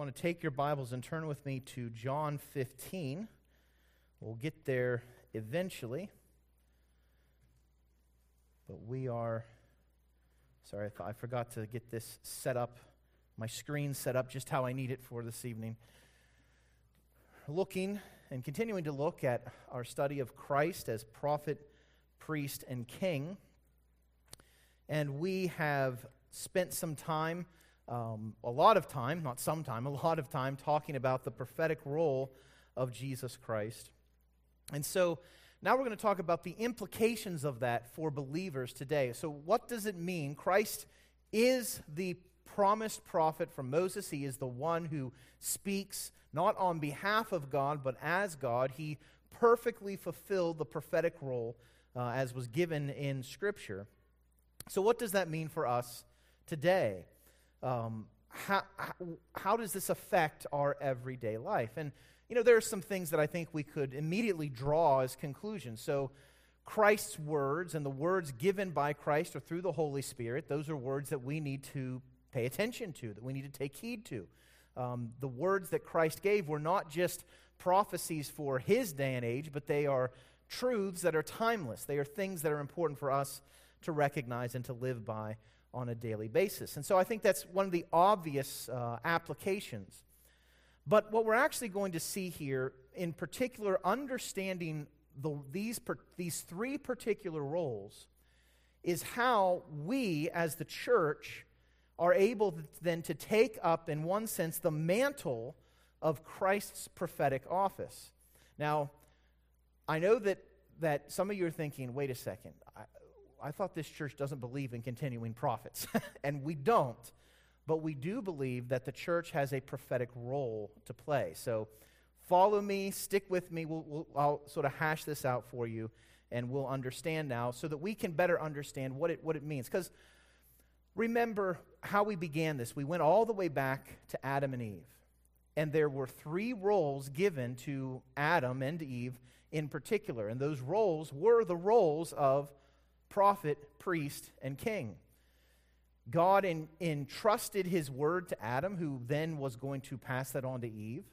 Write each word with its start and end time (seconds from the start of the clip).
want 0.00 0.16
to 0.16 0.22
take 0.22 0.42
your 0.42 0.50
Bibles 0.50 0.94
and 0.94 1.02
turn 1.02 1.26
with 1.26 1.44
me 1.44 1.60
to 1.60 1.90
John 1.90 2.38
15. 2.38 3.28
We'll 4.22 4.34
get 4.36 4.64
there 4.64 5.04
eventually. 5.34 6.08
But 8.66 8.78
we 8.86 9.08
are, 9.08 9.44
sorry, 10.64 10.88
I, 10.98 11.08
I 11.10 11.12
forgot 11.12 11.50
to 11.50 11.66
get 11.66 11.90
this 11.90 12.18
set 12.22 12.56
up, 12.56 12.78
my 13.36 13.46
screen 13.46 13.92
set 13.92 14.16
up 14.16 14.30
just 14.30 14.48
how 14.48 14.64
I 14.64 14.72
need 14.72 14.90
it 14.90 15.02
for 15.02 15.22
this 15.22 15.44
evening. 15.44 15.76
Looking 17.46 18.00
and 18.30 18.42
continuing 18.42 18.84
to 18.84 18.92
look 18.92 19.22
at 19.22 19.48
our 19.70 19.84
study 19.84 20.18
of 20.20 20.34
Christ 20.34 20.88
as 20.88 21.04
prophet, 21.04 21.60
priest, 22.18 22.64
and 22.66 22.88
king. 22.88 23.36
And 24.88 25.20
we 25.20 25.48
have 25.58 26.06
spent 26.30 26.72
some 26.72 26.96
time 26.96 27.44
um, 27.90 28.34
a 28.44 28.50
lot 28.50 28.76
of 28.76 28.88
time, 28.88 29.22
not 29.22 29.40
some 29.40 29.64
time, 29.64 29.84
a 29.84 29.90
lot 29.90 30.18
of 30.18 30.30
time 30.30 30.56
talking 30.56 30.96
about 30.96 31.24
the 31.24 31.30
prophetic 31.30 31.80
role 31.84 32.32
of 32.76 32.92
Jesus 32.92 33.36
Christ. 33.36 33.90
And 34.72 34.86
so 34.86 35.18
now 35.60 35.72
we're 35.76 35.84
going 35.84 35.96
to 35.96 36.02
talk 36.02 36.20
about 36.20 36.44
the 36.44 36.54
implications 36.58 37.44
of 37.44 37.60
that 37.60 37.92
for 37.94 38.10
believers 38.10 38.72
today. 38.72 39.12
So, 39.12 39.28
what 39.28 39.68
does 39.68 39.84
it 39.84 39.96
mean? 39.96 40.34
Christ 40.34 40.86
is 41.32 41.82
the 41.92 42.16
promised 42.44 43.04
prophet 43.04 43.52
from 43.52 43.68
Moses. 43.68 44.08
He 44.08 44.24
is 44.24 44.38
the 44.38 44.46
one 44.46 44.86
who 44.86 45.12
speaks 45.38 46.12
not 46.32 46.56
on 46.56 46.78
behalf 46.78 47.32
of 47.32 47.50
God, 47.50 47.82
but 47.84 47.96
as 48.02 48.36
God. 48.36 48.72
He 48.76 48.98
perfectly 49.38 49.96
fulfilled 49.96 50.58
the 50.58 50.64
prophetic 50.64 51.16
role 51.20 51.56
uh, 51.94 52.10
as 52.10 52.32
was 52.32 52.46
given 52.46 52.88
in 52.88 53.22
Scripture. 53.22 53.86
So, 54.68 54.80
what 54.80 54.98
does 54.98 55.12
that 55.12 55.28
mean 55.28 55.48
for 55.48 55.66
us 55.66 56.04
today? 56.46 57.04
Um, 57.62 58.06
how, 58.28 58.62
how 59.34 59.56
does 59.56 59.72
this 59.72 59.90
affect 59.90 60.46
our 60.52 60.76
everyday 60.80 61.36
life? 61.36 61.70
And, 61.76 61.92
you 62.28 62.36
know, 62.36 62.42
there 62.42 62.56
are 62.56 62.60
some 62.62 62.80
things 62.80 63.10
that 63.10 63.20
I 63.20 63.26
think 63.26 63.48
we 63.52 63.62
could 63.62 63.94
immediately 63.94 64.48
draw 64.48 65.00
as 65.00 65.16
conclusions. 65.16 65.80
So, 65.80 66.10
Christ's 66.64 67.18
words 67.18 67.74
and 67.74 67.84
the 67.84 67.90
words 67.90 68.30
given 68.30 68.70
by 68.70 68.92
Christ 68.92 69.34
or 69.34 69.40
through 69.40 69.62
the 69.62 69.72
Holy 69.72 70.02
Spirit, 70.02 70.48
those 70.48 70.68
are 70.68 70.76
words 70.76 71.10
that 71.10 71.24
we 71.24 71.40
need 71.40 71.64
to 71.64 72.00
pay 72.32 72.46
attention 72.46 72.92
to, 72.92 73.12
that 73.12 73.22
we 73.24 73.32
need 73.32 73.52
to 73.52 73.58
take 73.58 73.74
heed 73.74 74.04
to. 74.06 74.28
Um, 74.76 75.10
the 75.18 75.26
words 75.26 75.70
that 75.70 75.84
Christ 75.84 76.22
gave 76.22 76.48
were 76.48 76.60
not 76.60 76.88
just 76.88 77.24
prophecies 77.58 78.30
for 78.30 78.60
his 78.60 78.92
day 78.92 79.14
and 79.14 79.24
age, 79.24 79.50
but 79.52 79.66
they 79.66 79.86
are 79.86 80.12
truths 80.48 81.02
that 81.02 81.16
are 81.16 81.22
timeless. 81.22 81.84
They 81.84 81.98
are 81.98 82.04
things 82.04 82.42
that 82.42 82.52
are 82.52 82.60
important 82.60 83.00
for 83.00 83.10
us 83.10 83.42
to 83.82 83.92
recognize 83.92 84.54
and 84.54 84.64
to 84.66 84.72
live 84.72 85.04
by 85.04 85.36
on 85.72 85.88
a 85.88 85.94
daily 85.94 86.28
basis. 86.28 86.76
And 86.76 86.84
so 86.84 86.98
I 86.98 87.04
think 87.04 87.22
that's 87.22 87.46
one 87.46 87.66
of 87.66 87.72
the 87.72 87.86
obvious 87.92 88.68
uh, 88.68 88.98
applications. 89.04 90.04
But 90.86 91.12
what 91.12 91.24
we're 91.24 91.34
actually 91.34 91.68
going 91.68 91.92
to 91.92 92.00
see 92.00 92.28
here, 92.28 92.72
in 92.94 93.12
particular, 93.12 93.78
understanding 93.84 94.86
the, 95.20 95.38
these, 95.52 95.78
per, 95.78 95.98
these 96.16 96.40
three 96.40 96.78
particular 96.78 97.42
roles, 97.42 98.08
is 98.82 99.02
how 99.02 99.62
we 99.84 100.30
as 100.30 100.56
the 100.56 100.64
church 100.64 101.46
are 101.98 102.14
able 102.14 102.58
then 102.80 103.02
to 103.02 103.14
take 103.14 103.58
up, 103.62 103.90
in 103.90 104.02
one 104.02 104.26
sense, 104.26 104.58
the 104.58 104.70
mantle 104.70 105.54
of 106.00 106.24
Christ's 106.24 106.88
prophetic 106.88 107.42
office. 107.50 108.10
Now, 108.58 108.90
I 109.86 109.98
know 109.98 110.18
that, 110.18 110.38
that 110.80 111.12
some 111.12 111.30
of 111.30 111.36
you 111.36 111.46
are 111.46 111.50
thinking, 111.50 111.92
wait 111.92 112.10
a 112.10 112.14
second, 112.14 112.54
I, 112.74 112.82
I 113.42 113.50
thought 113.50 113.74
this 113.74 113.88
church 113.88 114.16
doesn't 114.16 114.40
believe 114.40 114.74
in 114.74 114.82
continuing 114.82 115.34
prophets. 115.34 115.86
and 116.24 116.42
we 116.42 116.54
don't. 116.54 117.12
But 117.66 117.82
we 117.82 117.94
do 117.94 118.20
believe 118.20 118.68
that 118.70 118.84
the 118.84 118.92
church 118.92 119.30
has 119.30 119.52
a 119.52 119.60
prophetic 119.60 120.08
role 120.14 120.70
to 120.86 120.94
play. 120.94 121.32
So 121.34 121.68
follow 122.28 122.60
me, 122.60 122.90
stick 122.90 123.24
with 123.28 123.52
me. 123.52 123.64
We'll, 123.64 123.84
we'll, 123.86 124.06
I'll 124.16 124.42
sort 124.46 124.66
of 124.66 124.74
hash 124.74 125.04
this 125.04 125.24
out 125.24 125.44
for 125.50 125.66
you, 125.66 125.90
and 126.32 126.50
we'll 126.50 126.66
understand 126.66 127.28
now 127.28 127.50
so 127.50 127.68
that 127.68 127.78
we 127.78 127.94
can 127.94 128.12
better 128.12 128.40
understand 128.40 128.96
what 128.96 129.10
it, 129.10 129.22
what 129.22 129.36
it 129.36 129.42
means. 129.42 129.66
Because 129.66 129.90
remember 130.96 131.58
how 131.82 132.02
we 132.02 132.16
began 132.16 132.56
this. 132.56 132.74
We 132.74 132.84
went 132.84 133.02
all 133.02 133.24
the 133.24 133.32
way 133.32 133.48
back 133.48 133.98
to 134.08 134.26
Adam 134.26 134.52
and 134.52 134.62
Eve. 134.62 134.86
And 135.56 135.72
there 135.72 135.88
were 135.88 136.06
three 136.06 136.52
roles 136.52 137.08
given 137.08 137.56
to 137.56 138.02
Adam 138.16 138.62
and 138.62 138.80
Eve 138.82 139.18
in 139.52 139.68
particular. 139.68 140.28
And 140.28 140.40
those 140.40 140.60
roles 140.60 141.12
were 141.12 141.44
the 141.44 141.56
roles 141.56 142.12
of 142.12 142.50
prophet, 143.10 143.58
priest, 143.78 144.30
and 144.40 144.56
king. 144.56 144.96
God 146.10 146.44
in, 146.44 146.68
entrusted 146.80 147.66
his 147.66 147.90
word 147.90 148.28
to 148.30 148.42
Adam, 148.42 148.76
who 148.76 149.00
then 149.06 149.38
was 149.38 149.56
going 149.56 149.82
to 149.82 149.98
pass 149.98 150.30
that 150.32 150.44
on 150.44 150.62
to 150.62 150.68
Eve. 150.70 151.04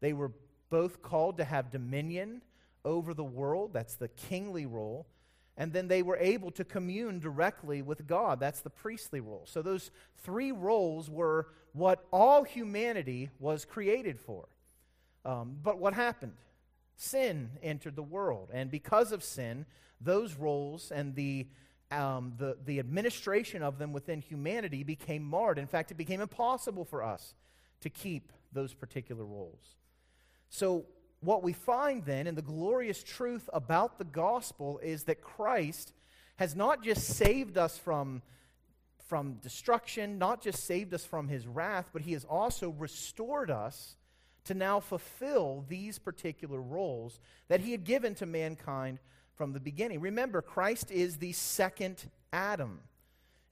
They 0.00 0.12
were 0.12 0.30
both 0.70 1.02
called 1.02 1.38
to 1.38 1.44
have 1.44 1.70
dominion 1.70 2.42
over 2.84 3.14
the 3.14 3.24
world. 3.24 3.72
That's 3.72 3.94
the 3.96 4.08
kingly 4.08 4.64
role. 4.64 5.06
And 5.56 5.72
then 5.72 5.88
they 5.88 6.02
were 6.02 6.16
able 6.16 6.52
to 6.52 6.64
commune 6.64 7.18
directly 7.18 7.82
with 7.82 8.06
God. 8.06 8.38
That's 8.38 8.60
the 8.60 8.70
priestly 8.70 9.18
role. 9.20 9.42
So 9.44 9.60
those 9.60 9.90
three 10.22 10.52
roles 10.52 11.10
were 11.10 11.48
what 11.72 12.04
all 12.12 12.44
humanity 12.44 13.30
was 13.40 13.64
created 13.64 14.20
for. 14.20 14.46
Um, 15.24 15.56
but 15.62 15.78
what 15.78 15.94
happened? 15.94 16.34
Sin 16.98 17.50
entered 17.62 17.94
the 17.94 18.02
world. 18.02 18.50
And 18.52 18.72
because 18.72 19.12
of 19.12 19.22
sin, 19.22 19.66
those 20.00 20.34
roles 20.34 20.90
and 20.90 21.14
the, 21.14 21.46
um, 21.92 22.34
the, 22.36 22.58
the 22.66 22.80
administration 22.80 23.62
of 23.62 23.78
them 23.78 23.92
within 23.92 24.20
humanity 24.20 24.82
became 24.82 25.22
marred. 25.22 25.58
In 25.58 25.68
fact, 25.68 25.92
it 25.92 25.96
became 25.96 26.20
impossible 26.20 26.84
for 26.84 27.04
us 27.04 27.34
to 27.82 27.88
keep 27.88 28.32
those 28.52 28.74
particular 28.74 29.24
roles. 29.24 29.76
So, 30.50 30.86
what 31.20 31.42
we 31.42 31.52
find 31.52 32.04
then 32.04 32.26
in 32.26 32.34
the 32.34 32.42
glorious 32.42 33.02
truth 33.02 33.48
about 33.52 33.98
the 33.98 34.04
gospel 34.04 34.78
is 34.82 35.04
that 35.04 35.20
Christ 35.20 35.92
has 36.36 36.54
not 36.54 36.82
just 36.82 37.04
saved 37.16 37.58
us 37.58 37.76
from, 37.76 38.22
from 39.08 39.34
destruction, 39.34 40.18
not 40.18 40.40
just 40.42 40.64
saved 40.64 40.94
us 40.94 41.04
from 41.04 41.26
his 41.26 41.46
wrath, 41.46 41.90
but 41.92 42.02
he 42.02 42.12
has 42.12 42.24
also 42.24 42.70
restored 42.70 43.50
us 43.50 43.96
to 44.44 44.54
now 44.54 44.80
fulfill 44.80 45.64
these 45.68 45.98
particular 45.98 46.60
roles 46.60 47.20
that 47.48 47.60
he 47.60 47.72
had 47.72 47.84
given 47.84 48.14
to 48.16 48.26
mankind 48.26 48.98
from 49.34 49.52
the 49.52 49.60
beginning. 49.60 50.00
Remember, 50.00 50.42
Christ 50.42 50.90
is 50.90 51.16
the 51.16 51.32
second 51.32 52.10
Adam. 52.32 52.80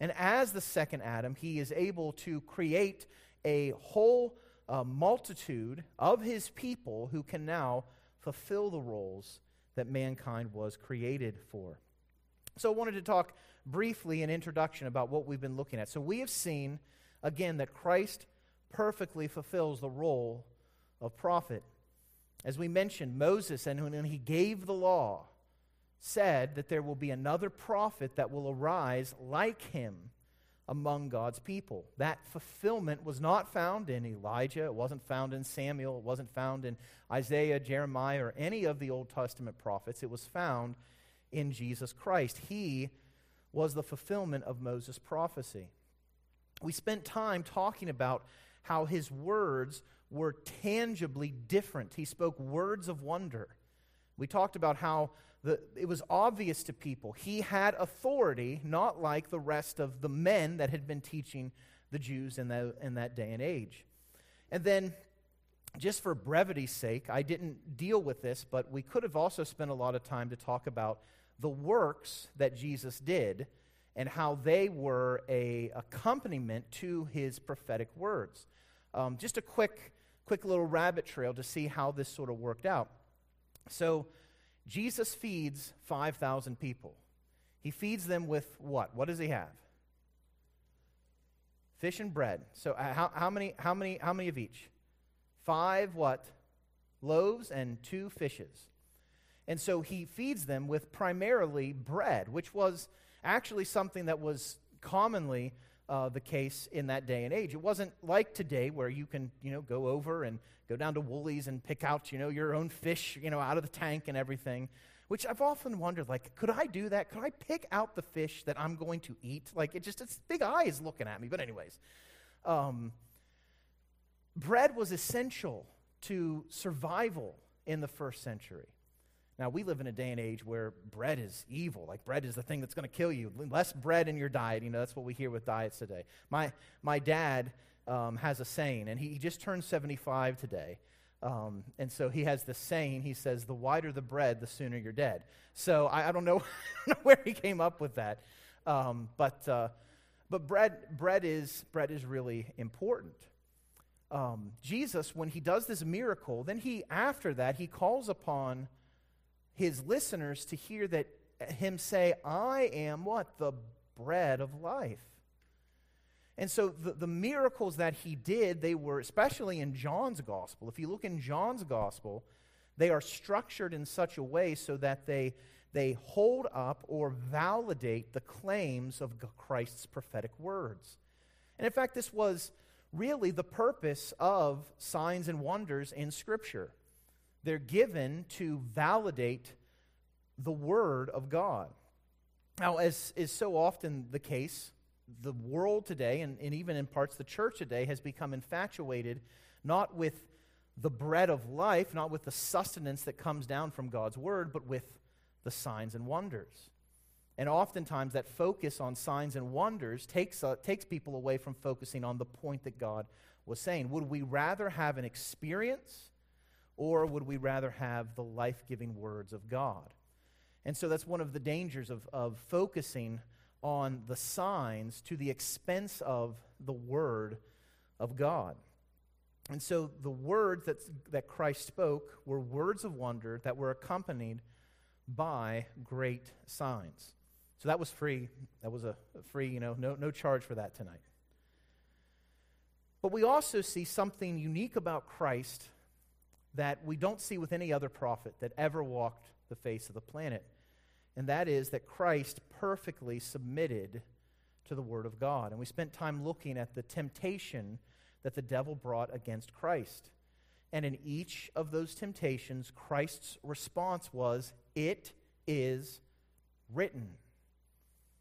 And 0.01 0.13
as 0.13 0.53
the 0.53 0.61
second 0.61 1.03
Adam, 1.03 1.35
he 1.35 1.59
is 1.59 1.73
able 1.75 2.13
to 2.13 2.41
create 2.43 3.07
a 3.45 3.73
whole 3.81 4.35
uh, 4.69 4.85
multitude 4.85 5.85
of 5.99 6.21
his 6.21 6.51
people 6.51 7.09
who 7.13 7.23
can 7.23 7.47
now 7.47 7.85
fulfill 8.19 8.71
the 8.71 8.81
roles 8.81 9.41
that 9.77 9.87
mankind 9.87 10.53
was 10.53 10.77
created 10.77 11.39
for. 11.51 11.79
So, 12.59 12.73
I 12.73 12.75
wanted 12.75 12.95
to 12.95 13.03
talk 13.03 13.33
briefly 13.65 14.23
in 14.23 14.31
introduction 14.31 14.87
about 14.87 15.11
what 15.11 15.27
we've 15.27 15.41
been 15.41 15.57
looking 15.57 15.79
at. 15.79 15.89
So, 15.89 16.01
we 16.01 16.19
have 16.19 16.31
seen, 16.31 16.81
again, 17.23 17.59
that 17.59 17.73
Christ 17.73 18.27
perfectly 18.73 19.29
fulfills 19.29 19.81
the 19.81 19.89
role 19.89 20.45
of 21.01 21.17
prophet. 21.17 21.63
As 22.45 22.59
we 22.59 22.69
mentioned, 22.69 23.19
Moses, 23.19 23.67
and 23.67 23.83
when 23.83 24.05
he 24.05 24.19
gave 24.19 24.67
the 24.67 24.75
law, 24.75 25.27
said 25.99 26.55
that 26.55 26.69
there 26.69 26.83
will 26.83 26.95
be 26.95 27.11
another 27.11 27.51
prophet 27.51 28.17
that 28.17 28.31
will 28.31 28.51
arise 28.51 29.15
like 29.21 29.63
him 29.73 30.11
among 30.69 31.09
God's 31.09 31.39
people. 31.39 31.85
That 31.97 32.19
fulfillment 32.31 33.05
was 33.05 33.21
not 33.21 33.53
found 33.53 33.89
in 33.89 34.05
Elijah, 34.05 34.65
it 34.65 34.75
wasn't 34.75 35.07
found 35.07 35.33
in 35.33 35.45
Samuel, 35.45 35.99
it 35.99 36.05
wasn't 36.05 36.35
found 36.35 36.65
in 36.65 36.77
Isaiah, 37.11 37.61
Jeremiah, 37.61 38.25
or 38.25 38.35
any 38.37 38.65
of 38.65 38.79
the 38.79 38.91
Old 38.91 39.09
Testament 39.09 39.59
prophets. 39.59 40.03
It 40.03 40.11
was 40.11 40.27
found 40.27 40.75
in 41.31 41.53
Jesus 41.53 41.93
Christ. 41.93 42.41
He 42.49 42.91
was 43.53 43.75
the 43.75 43.83
fulfillment 43.83 44.45
of 44.45 44.61
Moses' 44.61 44.99
prophecy. 44.99 45.69
We 46.63 46.73
spent 46.73 47.05
time 47.05 47.43
talking 47.43 47.89
about 47.89 48.25
how 48.63 48.87
his 48.87 49.11
words 49.11 49.83
were 50.11 50.37
tangibly 50.63 51.31
different. 51.31 51.95
He 51.95 52.05
spoke 52.05 52.39
words 52.39 52.89
of 52.89 53.03
wonder. 53.03 53.49
We 54.17 54.27
talked 54.27 54.57
about 54.57 54.77
how 54.77 55.11
the, 55.43 55.61
it 55.77 55.87
was 55.87 56.03
obvious 56.11 56.63
to 56.65 56.73
people 56.73 57.13
he 57.13 57.41
had 57.41 57.75
authority, 57.75 58.61
not 58.65 59.01
like 59.01 59.31
the 59.31 59.39
rest 59.39 59.79
of 59.81 60.01
the 60.01 60.09
men 60.09 60.57
that 60.57 60.71
had 60.71 60.87
been 60.87 61.01
teaching 61.01 61.53
the 61.93 61.99
Jews 61.99 62.39
in, 62.39 62.49
the, 62.49 62.75
in 62.83 62.95
that 62.95 63.15
day 63.15 63.33
and 63.33 63.43
age. 63.43 63.85
And 64.51 64.65
then, 64.65 64.95
just 65.79 66.03
for 66.03 66.15
brevity's 66.15 66.71
sake, 66.71 67.11
I 67.11 67.23
didn't 67.23 67.77
deal 67.77 68.01
with 68.01 68.23
this, 68.23 68.47
but 68.49 68.73
we 68.73 68.83
could 68.83 69.03
have 69.03 69.17
also 69.17 69.45
spent 69.45 69.71
a 69.71 69.75
lot 69.75 69.95
of 69.95 70.03
time 70.03 70.31
to 70.31 70.37
talk 70.37 70.67
about 70.67 71.01
the 71.39 71.49
works 71.49 72.29
that 72.37 72.57
Jesus 72.57 72.99
did 72.99 73.47
and 73.95 74.09
how 74.09 74.39
they 74.43 74.69
were 74.69 75.23
a 75.29 75.71
accompaniment 75.75 76.71
to 76.71 77.09
his 77.13 77.39
prophetic 77.39 77.89
words. 77.97 78.47
Um, 78.95 79.17
just 79.19 79.37
a 79.37 79.43
quick, 79.43 79.93
quick 80.27 80.45
little 80.45 80.67
rabbit 80.67 81.07
trail 81.07 81.33
to 81.35 81.43
see 81.43 81.67
how 81.67 81.93
this 81.93 82.09
sort 82.09 82.29
of 82.29 82.39
worked 82.39 82.67
out. 82.67 82.91
So, 83.69 84.07
Jesus 84.69 85.15
feeds 85.15 85.73
5,000 85.85 86.59
people. 86.59 86.95
He 87.61 87.71
feeds 87.71 88.07
them 88.07 88.27
with 88.27 88.57
what? 88.61 88.95
What 88.95 89.09
does 89.09 89.19
he 89.19 89.29
have? 89.29 89.49
Fish 91.79 92.01
and 92.01 92.13
bread. 92.13 92.43
So 92.53 92.73
uh, 92.73 92.93
how, 92.93 93.11
how, 93.15 93.31
many, 93.31 93.55
how, 93.59 93.75
many, 93.75 93.99
how 94.01 94.13
many 94.13 94.29
of 94.29 94.39
each? 94.39 94.69
Five 95.45 95.95
what? 95.95 96.27
Loaves 97.03 97.51
and 97.51 97.83
two 97.83 98.11
fishes. 98.11 98.69
And 99.49 99.61
so 99.61 99.81
he 99.81 100.05
feeds 100.05 100.47
them 100.47 100.69
with 100.69 100.91
primarily 100.91 101.73
bread, 101.73 102.29
which 102.29 102.55
was 102.55 102.89
actually 103.23 103.65
something 103.65 104.07
that 104.07 104.21
was 104.21 104.57
commonly 104.81 105.53
uh, 105.89 106.09
the 106.09 106.21
case 106.21 106.69
in 106.73 106.89
that 106.89 107.07
day 107.07 107.25
and 107.25 107.33
age. 107.33 107.55
It 107.55 107.61
wasn't 107.63 107.93
like 108.03 108.35
today 108.35 108.71
where 108.71 108.89
you 108.89 109.07
can, 109.07 109.31
you 109.43 109.53
know, 109.53 109.63
go 109.63 109.89
over 109.89 110.25
and 110.25 110.39
go 110.69 110.77
down 110.77 110.95
to 110.95 111.01
Woolies 111.01 111.47
and 111.47 111.63
pick 111.63 111.85
out, 111.85 112.11
you 112.11 112.19
know, 112.19 112.29
your 112.29 112.55
own 112.55 112.69
fish, 112.69 113.19
you 113.23 113.31
know, 113.31 113.41
out 113.41 113.57
of 113.57 113.63
the 113.63 113.69
tank 113.69 114.05
and 114.09 114.17
everything. 114.17 114.69
Which 115.09 115.25
I've 115.25 115.41
often 115.41 115.79
wondered, 115.79 116.09
like, 116.09 116.35
could 116.35 116.51
I 116.51 116.67
do 116.67 116.89
that? 116.89 117.11
Could 117.11 117.23
I 117.23 117.31
pick 117.31 117.67
out 117.71 117.95
the 117.95 118.03
fish 118.03 118.43
that 118.43 118.59
I'm 118.59 118.75
going 118.75 118.99
to 119.01 119.15
eat? 119.23 119.53
Like, 119.55 119.77
it 119.77 119.85
just, 119.85 120.01
it's 120.01 120.19
big 120.27 120.43
eyes 120.43 120.81
looking 120.81 121.07
at 121.07 121.21
me. 121.21 121.29
But, 121.29 121.39
anyways, 121.39 121.79
um, 122.45 122.93
bread 124.35 124.75
was 124.75 124.91
essential 124.91 125.65
to 126.03 126.45
survival 126.49 127.37
in 127.67 127.81
the 127.81 127.87
first 127.87 128.25
century. 128.25 128.67
Now, 129.39 129.51
we 129.51 129.65
live 129.65 129.81
in 129.81 129.87
a 129.87 129.93
day 129.93 130.11
and 130.11 130.21
age 130.21 130.45
where 130.45 130.73
bread 130.91 131.19
is 131.19 131.45
evil. 131.49 131.85
Like, 131.87 132.05
bread 132.05 132.25
is 132.25 132.35
the 132.35 132.43
thing 132.43 132.61
that's 132.61 132.75
going 132.75 132.89
to 132.89 132.95
kill 132.95 133.13
you. 133.13 133.31
Less 133.51 133.73
bread 133.73 134.09
in 134.09 134.17
your 134.17 134.31
diet. 134.31 134.63
You 134.63 134.71
know, 134.71 134.79
that's 134.79 134.97
what 134.97 135.05
we 135.05 135.13
hear 135.13 135.31
with 135.31 135.45
diets 135.45 135.79
today. 135.79 136.05
My, 136.31 136.53
my 136.83 136.99
dad 136.99 137.53
um, 137.87 138.17
has 138.17 138.41
a 138.41 138.45
saying, 138.45 138.89
and 138.89 138.99
he, 138.99 139.09
he 139.09 139.19
just 139.19 139.41
turned 139.41 139.63
75 139.63 140.39
today. 140.39 140.79
Um, 141.23 141.65
and 141.79 141.93
so 141.93 142.09
he 142.09 142.25
has 142.25 142.45
this 142.45 142.59
saying. 142.59 143.03
He 143.03 143.13
says, 143.13 143.45
The 143.45 143.55
wider 143.55 143.93
the 143.93 144.03
bread, 144.03 144.41
the 144.41 144.47
sooner 144.47 144.79
you're 144.79 144.93
dead. 144.93 145.25
So 145.53 145.87
I, 145.87 146.09
I 146.09 146.13
don't, 146.13 146.25
know, 146.25 146.43
where 147.03 147.19
he 147.25 147.33
came 147.33 147.61
up 147.61 147.81
with 147.81 147.97
that. 147.97 148.23
Um, 148.67 149.11
but 149.17 149.47
uh, 149.47 149.69
but 150.29 150.47
bread, 150.47 150.99
bread, 150.99 151.25
is, 151.25 151.65
bread 151.73 151.91
is 151.91 152.05
really 152.05 152.47
important. 152.57 153.15
Um, 154.11 154.53
Jesus, 154.63 155.15
when 155.15 155.29
he 155.29 155.41
does 155.41 155.67
this 155.67 155.85
miracle, 155.85 156.43
then 156.43 156.59
he, 156.59 156.85
after 156.91 157.33
that, 157.35 157.57
he 157.57 157.67
calls 157.67 158.09
upon 158.09 158.69
his 159.57 159.83
listeners 159.85 160.45
to 160.47 160.57
hear 160.57 160.87
that 160.89 161.07
him 161.59 161.79
say, 161.79 162.15
I 162.25 162.71
am 162.73 163.05
what? 163.05 163.39
The 163.39 163.53
bread 163.99 164.41
of 164.41 164.63
life. 164.63 165.03
And 166.39 166.51
so 166.51 166.69
the, 166.69 166.93
the 166.93 167.07
miracles 167.07 167.77
that 167.77 167.95
he 167.95 168.15
did, 168.15 168.61
they 168.61 168.75
were, 168.75 169.01
especially 169.01 169.61
in 169.61 169.75
John's 169.75 170.21
gospel, 170.21 170.69
if 170.69 170.79
you 170.79 170.89
look 170.89 171.05
in 171.05 171.19
John's 171.19 171.65
gospel, 171.65 172.25
they 172.77 172.91
are 172.91 173.01
structured 173.01 173.73
in 173.73 173.87
such 173.87 174.19
a 174.19 174.23
way 174.23 174.55
so 174.55 174.77
that 174.77 175.07
they, 175.07 175.35
they 175.73 175.97
hold 176.05 176.47
up 176.53 176.85
or 176.89 177.11
validate 177.11 178.13
the 178.13 178.21
claims 178.21 179.01
of 179.01 179.13
Christ's 179.39 179.87
prophetic 179.87 180.33
words. 180.39 180.99
And 181.59 181.65
in 181.65 181.73
fact, 181.73 181.95
this 181.95 182.13
was 182.13 182.53
really 182.93 183.31
the 183.31 183.45
purpose 183.45 184.13
of 184.21 184.67
signs 184.77 185.29
and 185.29 185.41
wonders 185.41 185.93
in 185.93 186.11
Scripture. 186.11 186.71
They're 187.47 187.59
given 187.59 188.25
to 188.31 188.61
validate 188.75 189.53
the 190.37 190.51
Word 190.51 191.11
of 191.11 191.29
God. 191.29 191.69
Now, 192.59 192.79
as 192.79 193.13
is 193.15 193.31
so 193.31 193.57
often 193.57 194.07
the 194.11 194.19
case, 194.19 194.73
the 195.23 195.31
world 195.31 195.87
today, 195.87 196.23
and, 196.23 196.39
and 196.41 196.53
even 196.53 196.75
in 196.75 196.87
parts 196.87 197.15
the 197.15 197.23
church 197.23 197.59
today, 197.59 197.85
has 197.85 198.01
become 198.01 198.35
infatuated 198.35 199.21
not 199.63 199.95
with 199.95 200.25
the 200.77 200.91
bread 200.91 201.31
of 201.31 201.49
life, 201.49 201.95
not 201.95 202.11
with 202.11 202.25
the 202.25 202.33
sustenance 202.33 203.03
that 203.03 203.17
comes 203.17 203.47
down 203.47 203.71
from 203.71 203.91
God's 203.91 204.19
Word, 204.19 204.53
but 204.53 204.67
with 204.67 204.99
the 205.45 205.53
signs 205.53 205.95
and 205.95 206.05
wonders. 206.05 206.71
And 207.39 207.49
oftentimes, 207.49 208.15
that 208.15 208.27
focus 208.29 208.81
on 208.81 208.97
signs 208.97 209.37
and 209.37 209.53
wonders 209.53 210.05
takes, 210.05 210.43
uh, 210.43 210.57
takes 210.65 210.85
people 210.85 211.15
away 211.15 211.39
from 211.39 211.55
focusing 211.55 212.03
on 212.03 212.19
the 212.19 212.25
point 212.25 212.65
that 212.65 212.81
God 212.81 213.07
was 213.45 213.61
saying. 213.61 213.91
Would 213.91 214.11
we 214.11 214.23
rather 214.23 214.69
have 214.69 214.99
an 214.99 215.05
experience 215.05 216.11
or 216.77 217.07
would 217.07 217.27
we 217.27 217.37
rather 217.37 217.71
have 217.71 218.15
the 218.15 218.23
life 218.23 218.65
giving 218.69 218.97
words 218.97 219.33
of 219.33 219.49
God? 219.49 219.93
And 220.65 220.77
so 220.77 220.89
that's 220.89 221.07
one 221.07 221.21
of 221.21 221.33
the 221.33 221.41
dangers 221.41 221.91
of, 221.91 222.09
of 222.13 222.39
focusing 222.49 223.21
on 223.63 224.03
the 224.07 224.17
signs 224.17 225.01
to 225.03 225.17
the 225.17 225.31
expense 225.31 226.03
of 226.05 226.37
the 226.61 226.73
Word 226.73 227.39
of 227.99 228.17
God. 228.17 228.57
And 229.49 229.63
so 229.63 229.91
the 230.03 230.11
words 230.11 230.67
that, 230.67 230.79
that 231.13 231.29
Christ 231.29 231.67
spoke 231.67 232.21
were 232.27 232.41
words 232.41 232.85
of 232.85 232.95
wonder 232.95 233.41
that 233.45 233.57
were 233.57 233.71
accompanied 233.71 234.41
by 235.09 235.67
great 235.85 236.33
signs. 236.47 237.15
So 237.59 237.69
that 237.69 237.79
was 237.79 237.91
free. 237.91 238.29
That 238.63 238.71
was 238.71 238.85
a 238.85 238.97
free, 239.31 239.49
you 239.49 239.61
know, 239.61 239.77
no, 239.79 239.97
no 239.99 240.11
charge 240.11 240.43
for 240.43 240.57
that 240.57 240.75
tonight. 240.75 241.01
But 243.03 243.13
we 243.13 243.23
also 243.23 243.61
see 243.61 243.85
something 243.85 244.39
unique 244.39 244.75
about 244.75 245.07
Christ 245.07 245.69
that 246.57 246.85
we 246.85 246.97
don't 246.97 247.21
see 247.21 247.39
with 247.39 247.53
any 247.53 247.73
other 247.73 247.89
prophet 247.89 248.35
that 248.41 248.53
ever 248.59 248.83
walked 248.83 249.31
the 249.49 249.57
face 249.57 249.89
of 249.89 249.95
the 249.95 250.01
planet. 250.01 250.45
And 251.17 251.29
that 251.29 251.49
is 251.49 251.71
that 251.71 251.87
Christ 251.87 252.41
perfectly 252.61 253.19
submitted 253.19 254.03
to 254.69 254.75
the 254.75 254.83
Word 254.83 255.07
of 255.07 255.19
God. 255.19 255.53
And 255.53 255.59
we 255.59 255.67
spent 255.67 255.93
time 255.93 256.25
looking 256.25 256.59
at 256.59 256.75
the 256.75 256.83
temptation 256.83 257.79
that 258.23 258.35
the 258.35 258.43
devil 258.43 258.75
brought 258.75 259.15
against 259.15 259.55
Christ. 259.55 260.11
And 260.73 260.85
in 260.85 260.99
each 261.05 261.51
of 261.55 261.71
those 261.71 261.95
temptations, 261.95 262.73
Christ's 262.75 263.39
response 263.43 264.11
was, 264.13 264.53
It 264.75 265.13
is 265.47 266.01
written. 266.75 267.11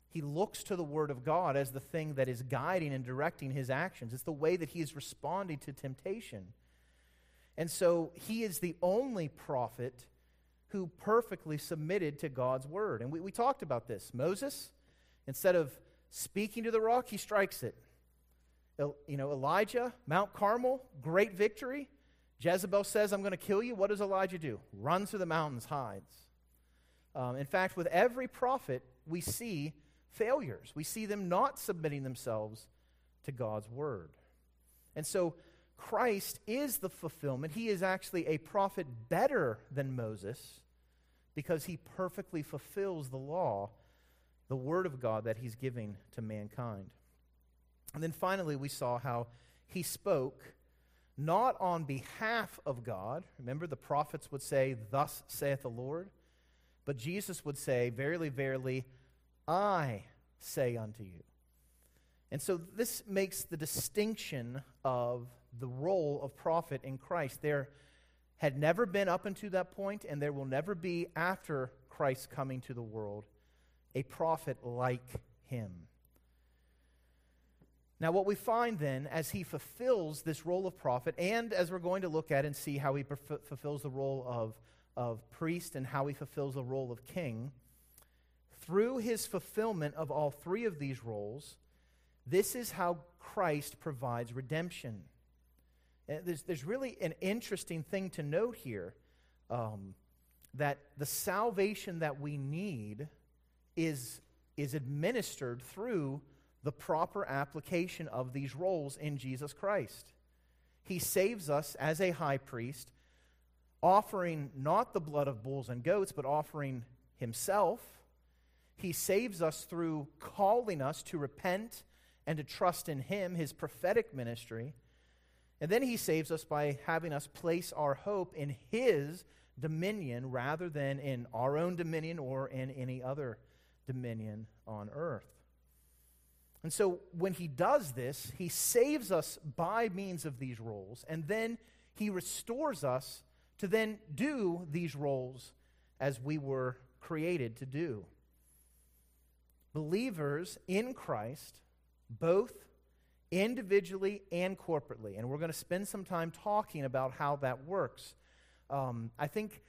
He 0.07 0.21
looks 0.21 0.63
to 0.65 0.77
the 0.77 0.83
Word 0.83 1.11
of 1.11 1.25
God 1.25 1.57
as 1.57 1.71
the 1.71 1.79
thing 1.81 2.13
that 2.13 2.29
is 2.29 2.43
guiding 2.43 2.93
and 2.93 3.03
directing 3.03 3.51
his 3.51 3.69
actions. 3.69 4.13
It's 4.13 4.23
the 4.23 4.31
way 4.31 4.55
that 4.55 4.69
he 4.69 4.79
is 4.79 4.95
responding 4.95 5.57
to 5.59 5.73
temptation. 5.73 6.53
And 7.57 7.69
so 7.71 8.11
he 8.13 8.43
is 8.43 8.59
the 8.59 8.75
only 8.81 9.29
prophet 9.29 10.05
who 10.69 10.89
perfectly 10.99 11.57
submitted 11.57 12.19
to 12.19 12.29
God's 12.29 12.67
Word. 12.67 13.01
And 13.01 13.11
we, 13.11 13.19
we 13.19 13.31
talked 13.31 13.61
about 13.61 13.87
this. 13.87 14.11
Moses, 14.13 14.71
instead 15.27 15.55
of 15.55 15.71
speaking 16.09 16.63
to 16.65 16.71
the 16.71 16.81
rock, 16.81 17.07
he 17.07 17.17
strikes 17.17 17.63
it. 17.63 17.75
You 18.77 19.15
know, 19.15 19.31
Elijah, 19.31 19.93
Mount 20.05 20.33
Carmel, 20.33 20.83
great 21.01 21.33
victory. 21.33 21.87
Jezebel 22.41 22.83
says, 22.83 23.13
I'm 23.13 23.21
going 23.21 23.31
to 23.31 23.37
kill 23.37 23.63
you. 23.63 23.73
What 23.73 23.89
does 23.89 24.01
Elijah 24.01 24.37
do? 24.37 24.59
Runs 24.73 25.09
through 25.09 25.19
the 25.19 25.25
mountains, 25.25 25.65
hides. 25.65 26.13
Um, 27.15 27.37
in 27.37 27.45
fact, 27.45 27.77
with 27.77 27.87
every 27.87 28.27
prophet, 28.27 28.83
we 29.07 29.21
see 29.21 29.73
failures. 30.11 30.73
We 30.75 30.83
see 30.83 31.05
them 31.05 31.29
not 31.29 31.57
submitting 31.57 32.03
themselves 32.03 32.67
to 33.23 33.31
God's 33.31 33.69
word. 33.69 34.09
And 34.95 35.05
so 35.05 35.35
Christ 35.77 36.39
is 36.48 36.77
the 36.77 36.89
fulfillment. 36.89 37.54
He 37.54 37.68
is 37.68 37.83
actually 37.83 38.27
a 38.27 38.38
prophet 38.38 38.88
better 39.10 39.60
than 39.72 39.96
Moses 39.96 40.62
because 41.36 41.65
he 41.65 41.77
perfectly 41.96 42.41
fulfills 42.41 43.10
the 43.10 43.17
law, 43.17 43.70
the 44.48 44.55
word 44.55 44.86
of 44.86 45.01
God 45.01 45.25
that 45.25 45.38
he's 45.38 45.55
giving 45.55 45.98
to 46.13 46.22
mankind. 46.22 46.89
And 47.94 48.01
then 48.01 48.12
finally, 48.12 48.55
we 48.55 48.70
saw 48.70 49.00
how 49.00 49.27
he 49.67 49.84
spoke 49.84 50.41
not 51.17 51.55
on 51.62 51.84
behalf 51.84 52.60
of 52.65 52.84
God. 52.84 53.24
Remember, 53.39 53.67
the 53.67 53.75
prophets 53.75 54.32
would 54.32 54.41
say, 54.41 54.75
Thus 54.91 55.24
saith 55.27 55.62
the 55.62 55.70
Lord. 55.70 56.10
But 56.86 56.98
Jesus 56.98 57.46
would 57.46 57.58
say, 57.58 57.89
Verily, 57.89 58.29
verily, 58.29 58.86
I 59.48 60.03
say 60.39 60.75
unto 60.77 61.03
you. 61.03 61.24
And 62.32 62.41
so 62.41 62.60
this 62.75 63.03
makes 63.08 63.44
the 63.44 63.58
distinction 63.58 64.62
of 64.84 65.27
the 65.59 65.67
role 65.67 66.19
of 66.24 66.35
prophet 66.35 66.81
in 66.83 66.97
Christ. 66.97 67.41
There 67.41 67.69
had 68.38 68.57
never 68.57 68.85
been 68.85 69.07
up 69.07 69.25
until 69.25 69.50
that 69.51 69.71
point, 69.75 70.05
and 70.07 70.21
there 70.21 70.33
will 70.33 70.45
never 70.45 70.75
be 70.75 71.07
after 71.15 71.71
Christ 71.89 72.29
coming 72.29 72.62
to 72.62 72.74
the 72.74 72.81
world, 72.81 73.25
a 73.93 74.03
prophet 74.03 74.57
like 74.63 75.07
him. 75.45 75.71
Now, 78.00 78.12
what 78.12 78.25
we 78.25 78.35
find 78.35 78.77
then, 78.77 79.07
as 79.07 79.29
he 79.29 79.43
fulfills 79.43 80.21
this 80.21 80.45
role 80.45 80.67
of 80.67 80.77
prophet, 80.77 81.15
and 81.17 81.53
as 81.53 81.71
we're 81.71 81.79
going 81.79 82.01
to 82.01 82.09
look 82.09 82.29
at 82.29 82.43
and 82.43 82.55
see 82.55 82.77
how 82.77 82.95
he 82.95 83.03
fulfills 83.03 83.83
the 83.83 83.89
role 83.89 84.25
of, 84.27 84.53
of 84.97 85.29
priest 85.31 85.75
and 85.75 85.88
how 85.88 86.07
he 86.07 86.13
fulfills 86.13 86.55
the 86.55 86.63
role 86.63 86.91
of 86.91 87.05
king, 87.05 87.51
through 88.65 88.97
his 88.97 89.25
fulfillment 89.25 89.95
of 89.95 90.12
all 90.12 90.31
three 90.31 90.65
of 90.65 90.77
these 90.77 91.03
roles, 91.05 91.55
this 92.27 92.55
is 92.55 92.71
how 92.71 92.97
Christ 93.19 93.79
provides 93.79 94.33
redemption. 94.33 95.03
There's, 96.07 96.43
there's 96.43 96.63
really 96.63 96.97
an 97.01 97.13
interesting 97.21 97.83
thing 97.83 98.09
to 98.12 98.24
note 98.24 98.55
here 98.57 98.93
um, 99.50 99.95
that 100.53 100.77
the 100.97 101.05
salvation 101.05 102.00
that 102.00 102.19
we 102.19 102.38
need 102.38 103.07
is, 103.75 104.21
is 104.55 104.74
administered 104.74 105.62
through 105.62 106.21
the 106.63 106.71
proper 106.71 107.25
application 107.25 108.07
of 108.07 108.33
these 108.33 108.55
roles 108.55 108.97
in 108.97 109.17
Jesus 109.17 109.53
Christ. 109.53 110.13
He 110.83 111.00
saves 111.00 111.50
us 111.50 111.75
as 111.75 112.00
a 112.00 112.12
high 112.12 112.38
priest, 112.38 112.91
offering 113.81 114.51
not 114.55 114.93
the 114.93 115.00
blood 115.00 115.27
of 115.27 115.43
bulls 115.43 115.69
and 115.69 115.83
goats, 115.83 116.12
but 116.12 116.25
offering 116.25 116.85
himself 117.17 117.81
he 118.75 118.91
saves 118.91 119.41
us 119.41 119.63
through 119.63 120.07
calling 120.19 120.81
us 120.81 121.01
to 121.03 121.17
repent 121.17 121.83
and 122.27 122.38
to 122.38 122.43
trust 122.43 122.89
in 122.89 123.00
Him, 123.00 123.35
His 123.35 123.53
prophetic 123.53 124.13
ministry. 124.13 124.74
And 125.62 125.71
then 125.71 125.81
he 125.81 125.97
saves 125.97 126.31
us 126.31 126.43
by 126.43 126.77
having 126.85 127.13
us 127.13 127.27
place 127.27 127.71
our 127.74 127.93
hope 127.93 128.33
in 128.35 128.55
his 128.71 129.24
dominion 129.59 130.31
rather 130.31 130.69
than 130.69 131.00
in 131.00 131.27
our 131.33 131.57
own 131.57 131.75
dominion 131.75 132.19
or 132.19 132.47
in 132.47 132.71
any 132.71 133.01
other 133.01 133.38
dominion 133.88 134.47
on 134.67 134.89
earth. 134.93 135.27
And 136.63 136.74
so 136.74 137.00
when 137.17 137.33
he 137.33 137.47
does 137.47 137.91
this, 137.91 138.31
he 138.38 138.50
saves 138.50 139.12
us 139.12 139.38
by 139.55 139.89
means 139.89 140.25
of 140.25 140.39
these 140.39 140.59
roles, 140.59 141.05
and 141.07 141.27
then 141.27 141.59
he 141.93 142.09
restores 142.09 142.83
us 142.83 143.21
to 143.59 143.67
then 143.67 144.00
do 144.13 144.67
these 144.71 144.95
roles 144.95 145.53
as 146.00 146.19
we 146.19 146.38
were 146.38 146.77
created 147.00 147.55
to 147.57 147.65
do. 147.65 148.05
Believers 149.74 150.57
in 150.67 150.93
Christ, 150.93 151.59
both 152.09 152.53
individually 153.32 154.22
and 154.32 154.58
corporately, 154.58 155.17
and 155.17 155.29
we're 155.29 155.38
going 155.38 155.51
to 155.51 155.58
spend 155.58 155.88
some 155.88 156.03
time 156.03 156.32
talking 156.32 156.86
about 156.86 157.13
how 157.13 157.38
that 157.38 157.65
works. 157.65 158.15
Um, 158.70 159.12
I 159.17 159.27
think 159.27 159.62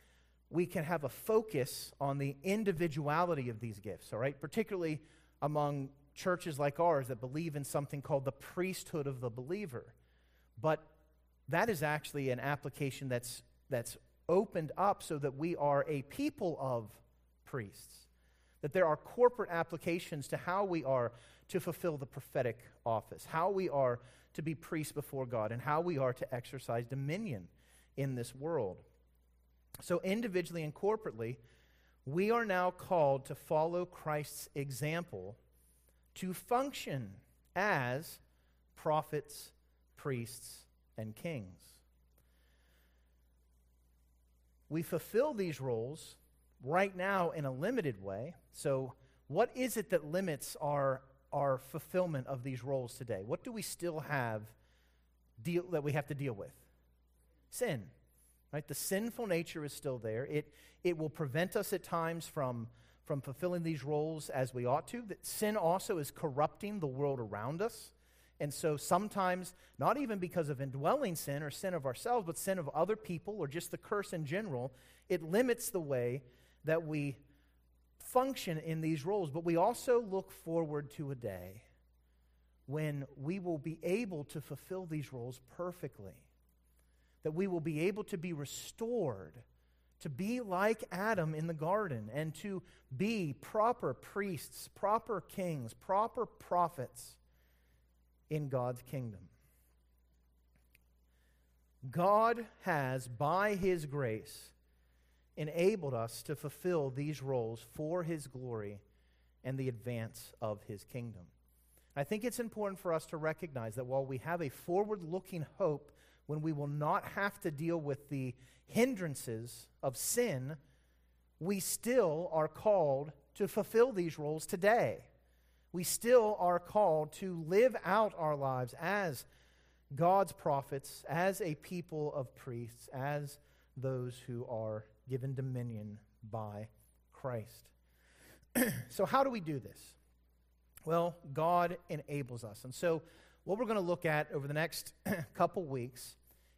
we 0.51 0.67
can 0.67 0.85
have 0.85 1.05
a 1.05 1.09
focus 1.09 1.93
on 2.01 2.19
the 2.19 2.37
individuality 2.43 3.49
of 3.49 3.61
these 3.61 3.81
gifts, 3.81 4.13
all 4.13 4.19
right? 4.19 4.39
Particularly 4.41 5.01
among 5.43 5.89
churches 6.15 6.59
like 6.59 6.81
ours 6.81 7.09
that 7.09 7.21
believe 7.21 7.57
in 7.57 7.65
something 7.65 8.01
called 8.01 8.25
the 8.25 8.33
priesthood 8.33 9.07
of 9.07 9.21
the 9.21 9.31
believer. 9.31 9.85
But 10.61 10.83
that 11.49 11.69
is 11.69 11.83
actually 11.83 12.31
an 12.31 12.41
application 12.41 13.09
that's, 13.09 13.43
that's 13.71 13.97
opened 14.29 14.73
up 14.77 15.03
so 15.03 15.19
that 15.19 15.37
we 15.37 15.57
are 15.57 15.85
a 15.89 16.03
people 16.03 16.57
of 16.61 16.91
priests. 17.45 18.07
That 18.63 18.73
there 18.73 18.87
are 18.87 18.97
corporate 18.97 19.51
applications 19.51 20.29
to 20.29 20.37
how 20.37 20.65
we 20.65 20.85
are 20.85 21.13
to 21.49 21.61
fulfill 21.61 21.97
the 21.97 22.07
prophetic 22.07 22.59
office, 22.85 23.27
how 23.27 23.51
we 23.51 23.69
are 23.69 24.01
to 24.35 24.43
be 24.43 24.55
priests 24.55 24.93
before 24.93 25.27
God, 25.27 25.53
and 25.53 25.63
how 25.63 25.81
we 25.81 25.99
are 25.99 26.13
to 26.13 26.35
exercise 26.35 26.85
dominion 26.87 27.49
in 27.97 28.15
this 28.15 28.35
world. 28.35 28.77
So, 29.81 30.01
individually 30.03 30.63
and 30.63 30.75
corporately, 30.75 31.37
we 32.05 32.31
are 32.31 32.45
now 32.45 32.71
called 32.71 33.27
to 33.27 33.35
follow 33.35 33.85
Christ's 33.85 34.49
example 34.55 35.37
to 36.17 36.33
function 36.33 37.11
as 37.55 38.19
prophets, 38.75 39.51
priests, 39.97 40.65
and 40.97 41.15
kings. 41.15 41.61
We 44.69 44.83
fulfill 44.83 45.35
these 45.35 45.61
roles 45.61 46.17
right 46.63 46.95
now 46.97 47.31
in 47.31 47.45
a 47.45 47.53
limited 47.53 48.03
way. 48.03 48.35
So, 48.53 48.95
what 49.29 49.51
is 49.55 49.77
it 49.77 49.91
that 49.91 50.05
limits 50.05 50.57
our, 50.61 51.03
our 51.33 51.59
fulfillment 51.59 52.27
of 52.27 52.43
these 52.43 52.63
roles 52.65 52.95
today? 52.95 53.23
What 53.25 53.45
do 53.45 53.53
we 53.53 53.63
still 53.63 54.01
have 54.01 54.43
deal, 55.43 55.65
that 55.71 55.83
we 55.83 55.93
have 55.93 56.07
to 56.07 56.15
deal 56.15 56.35
with? 56.35 56.53
Sin. 57.51 57.85
Right? 58.53 58.67
The 58.67 58.75
sinful 58.75 59.27
nature 59.27 59.65
is 59.65 59.73
still 59.73 59.99
there. 59.99 60.25
It, 60.27 60.53
it 60.85 60.97
will 60.97 61.11
prevent 61.11 61.57
us 61.57 61.73
at 61.73 61.83
times 61.83 62.27
from, 62.27 62.69
from 63.05 63.21
fulfilling 63.21 63.63
these 63.63 63.85
roles 63.85 64.29
as 64.31 64.55
we 64.55 64.67
ought 64.67 64.87
to. 64.89 65.03
That 65.03 65.27
sin 65.27 65.57
also 65.57 65.99
is 65.99 66.11
corrupting 66.11 66.81
the 66.81 66.87
world 66.87 67.21
around 67.21 67.61
us. 67.61 67.93
And 68.39 68.53
so 68.53 68.77
sometimes, 68.77 69.55
not 69.79 69.97
even 69.97 70.19
because 70.19 70.49
of 70.49 70.61
indwelling 70.61 71.17
sin 71.17 71.43
or 71.43 71.51
sin 71.51 71.75
of 71.75 71.87
ourselves, 71.87 72.27
but 72.27 72.37
sin 72.37 72.59
of 72.59 72.69
other 72.71 72.97
people 72.97 73.35
or 73.39 73.49
just 73.49 73.71
the 73.71 73.79
curse 73.79 74.13
in 74.13 74.27
general, 74.27 74.73
it 75.09 75.23
limits 75.23 75.71
the 75.71 75.81
way 75.81 76.23
that 76.65 76.87
we 76.87 77.17
function 78.07 78.59
in 78.59 78.81
these 78.81 79.05
roles. 79.05 79.31
But 79.31 79.45
we 79.45 79.57
also 79.57 80.03
look 80.03 80.31
forward 80.31 80.91
to 80.93 81.11
a 81.11 81.15
day 81.15 81.63
when 82.67 83.07
we 83.17 83.39
will 83.39 83.59
be 83.59 83.79
able 83.83 84.25
to 84.25 84.41
fulfill 84.41 84.87
these 84.87 85.13
roles 85.13 85.41
perfectly 85.57 86.15
that 87.23 87.33
we 87.33 87.47
will 87.47 87.61
be 87.61 87.81
able 87.81 88.05
to 88.05 88.17
be 88.17 88.33
restored 88.33 89.35
to 90.01 90.09
be 90.09 90.41
like 90.41 90.85
Adam 90.93 91.35
in 91.35 91.47
the 91.47 91.55
garden 91.55 92.11
and 92.13 92.35
to 92.37 92.63
be 92.97 93.35
proper 93.41 93.95
priests, 93.95 94.69
proper 94.69 95.21
kings, 95.21 95.75
proper 95.75 96.27
prophets 96.27 97.17
in 98.31 98.49
God's 98.49 98.83
kingdom. 98.83 99.21
God 101.91 102.45
has, 102.63 103.09
by 103.09 103.55
His 103.55 103.87
grace, 103.87 104.51
enabled 105.37 105.95
us 105.95 106.23
to 106.25 106.35
fulfill 106.37 106.91
these 106.91 107.23
roles 107.23 107.65
for 107.75 108.03
His 108.03 108.27
glory 108.27 108.81
and 109.45 109.59
the 109.59 109.69
advance 109.69 110.33
of 110.41 110.63
His 110.65 110.85
kingdom. 110.85 111.23
I 111.95 112.05
think 112.05 112.25
it's 112.25 112.41
important 112.41 112.79
for 112.79 112.93
us 112.93 113.07
to 113.07 113.17
recognize 113.17 113.77
that 113.77 113.87
while 113.87 114.05
we 114.05 114.19
have 114.19 114.43
a 114.43 114.51
forward 114.51 115.03
looking 115.03 115.47
hope 115.57 115.91
when 116.27 116.43
we 116.43 116.53
will 116.53 116.67
not 116.67 117.05
have 117.15 117.41
to 117.41 117.51
deal 117.51 117.81
with 117.81 118.09
the 118.11 118.35
hindrances 118.67 119.69
of 119.83 119.97
sin, 119.97 120.57
we 121.41 121.61
still 121.61 122.29
are 122.33 122.49
called 122.49 123.13
to 123.37 123.49
fulfill 123.49 123.93
these 123.93 124.19
roles 124.19 124.47
today. 124.47 124.99
We 125.73 125.85
still 125.85 126.37
are 126.39 126.59
called 126.59 127.13
to 127.15 127.45
live 127.47 127.77
out 127.85 128.15
our 128.19 128.35
lives 128.35 128.75
as 128.81 129.25
God's 129.95 130.33
prophets, 130.33 131.05
as 131.09 131.41
a 131.41 131.55
people 131.57 132.13
of 132.15 132.35
priests, 132.35 132.89
as 132.93 133.39
those 133.77 134.15
who 134.27 134.47
are 134.47 134.85
given 135.09 135.35
dominion 135.35 135.99
by 136.31 136.69
Christ. 137.13 137.69
so, 138.89 139.05
how 139.05 139.25
do 139.25 139.31
we 139.31 139.41
do 139.41 139.59
this? 139.59 139.79
Well, 140.85 141.17
God 141.33 141.79
enables 141.89 142.45
us. 142.45 142.65
And 142.65 142.75
so, 142.75 143.03
what 143.45 143.59
we're 143.59 143.65
going 143.65 143.77
to 143.77 143.81
look 143.81 144.05
at 144.05 144.31
over 144.33 144.47
the 144.47 144.55
next 144.55 144.93
couple 145.35 145.65
weeks 145.65 146.17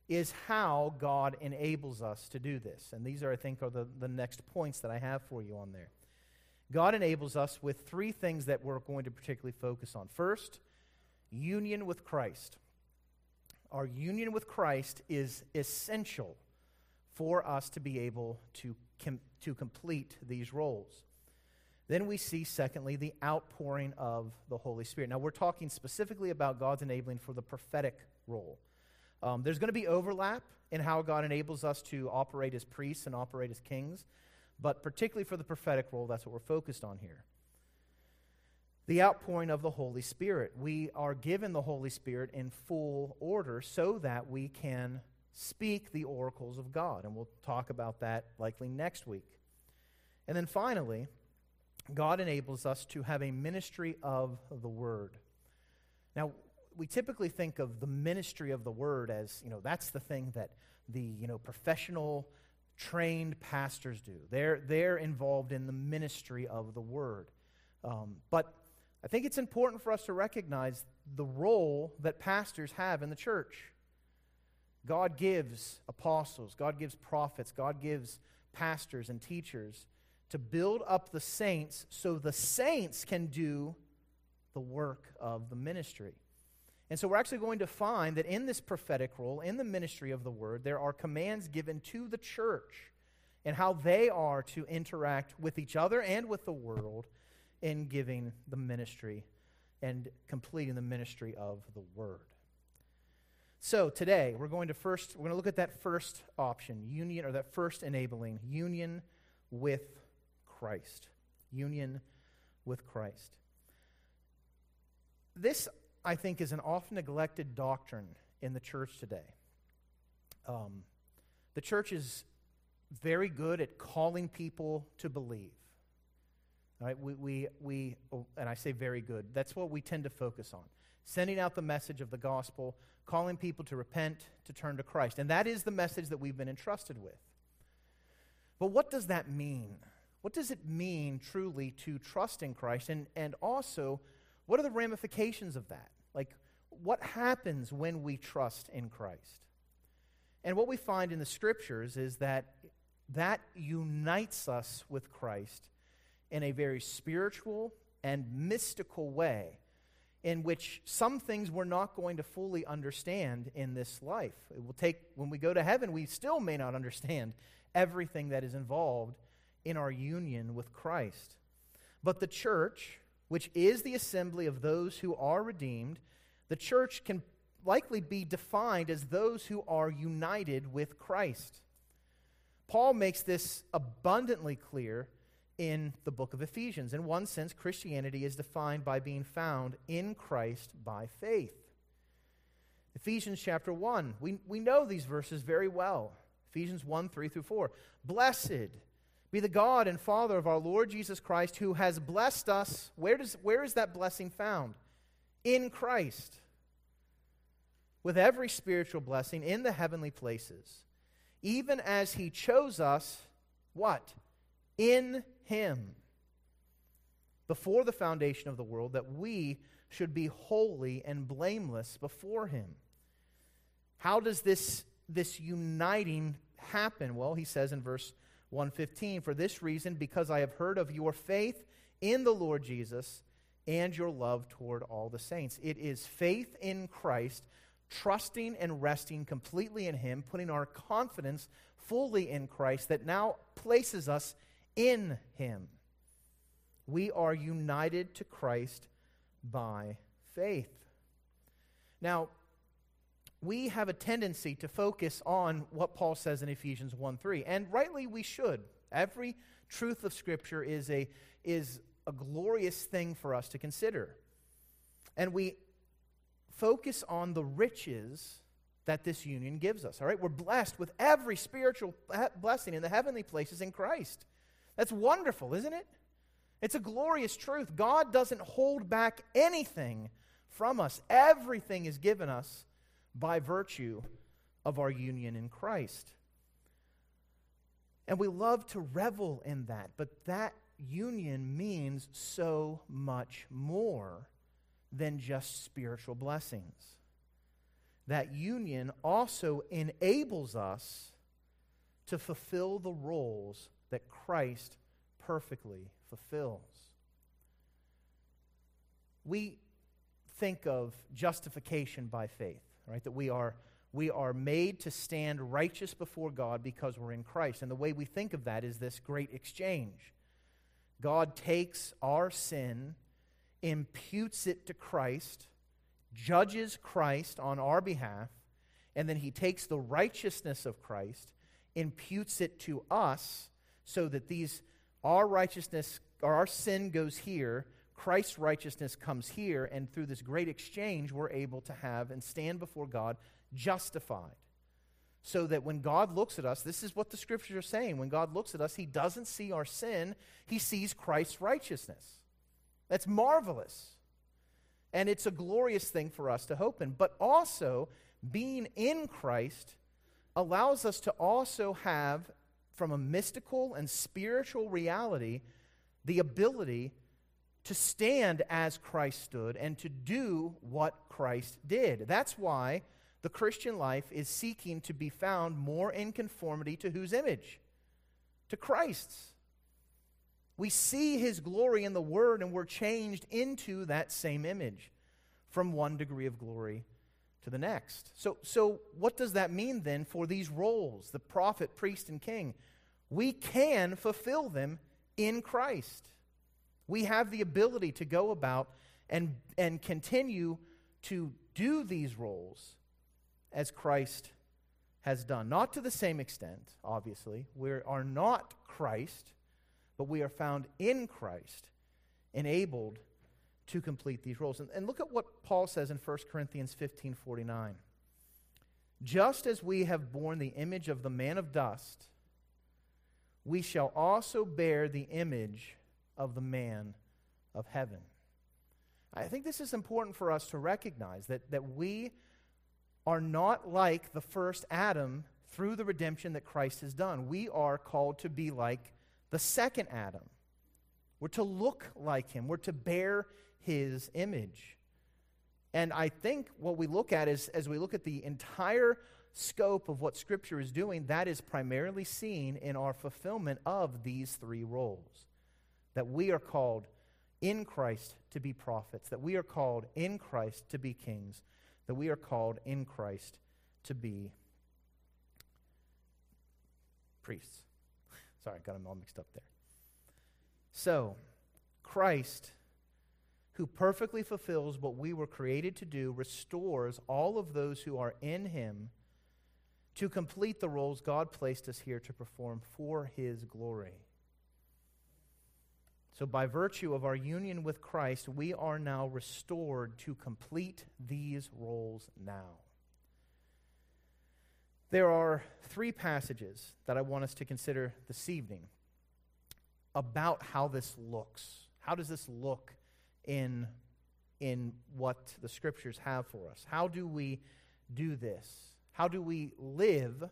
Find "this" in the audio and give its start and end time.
2.58-2.92, 88.46-88.60, 115.34-115.68, 163.72-164.02, 183.22-183.64, 224.42-224.84, 225.08-225.40, 229.34-229.62, 269.04-269.26, 318.78-318.98, 340.06-340.20, 346.60-346.82, 429.44-429.60, 498.06-498.28, 500.68-500.94, 502.08-502.28, 508.16-508.48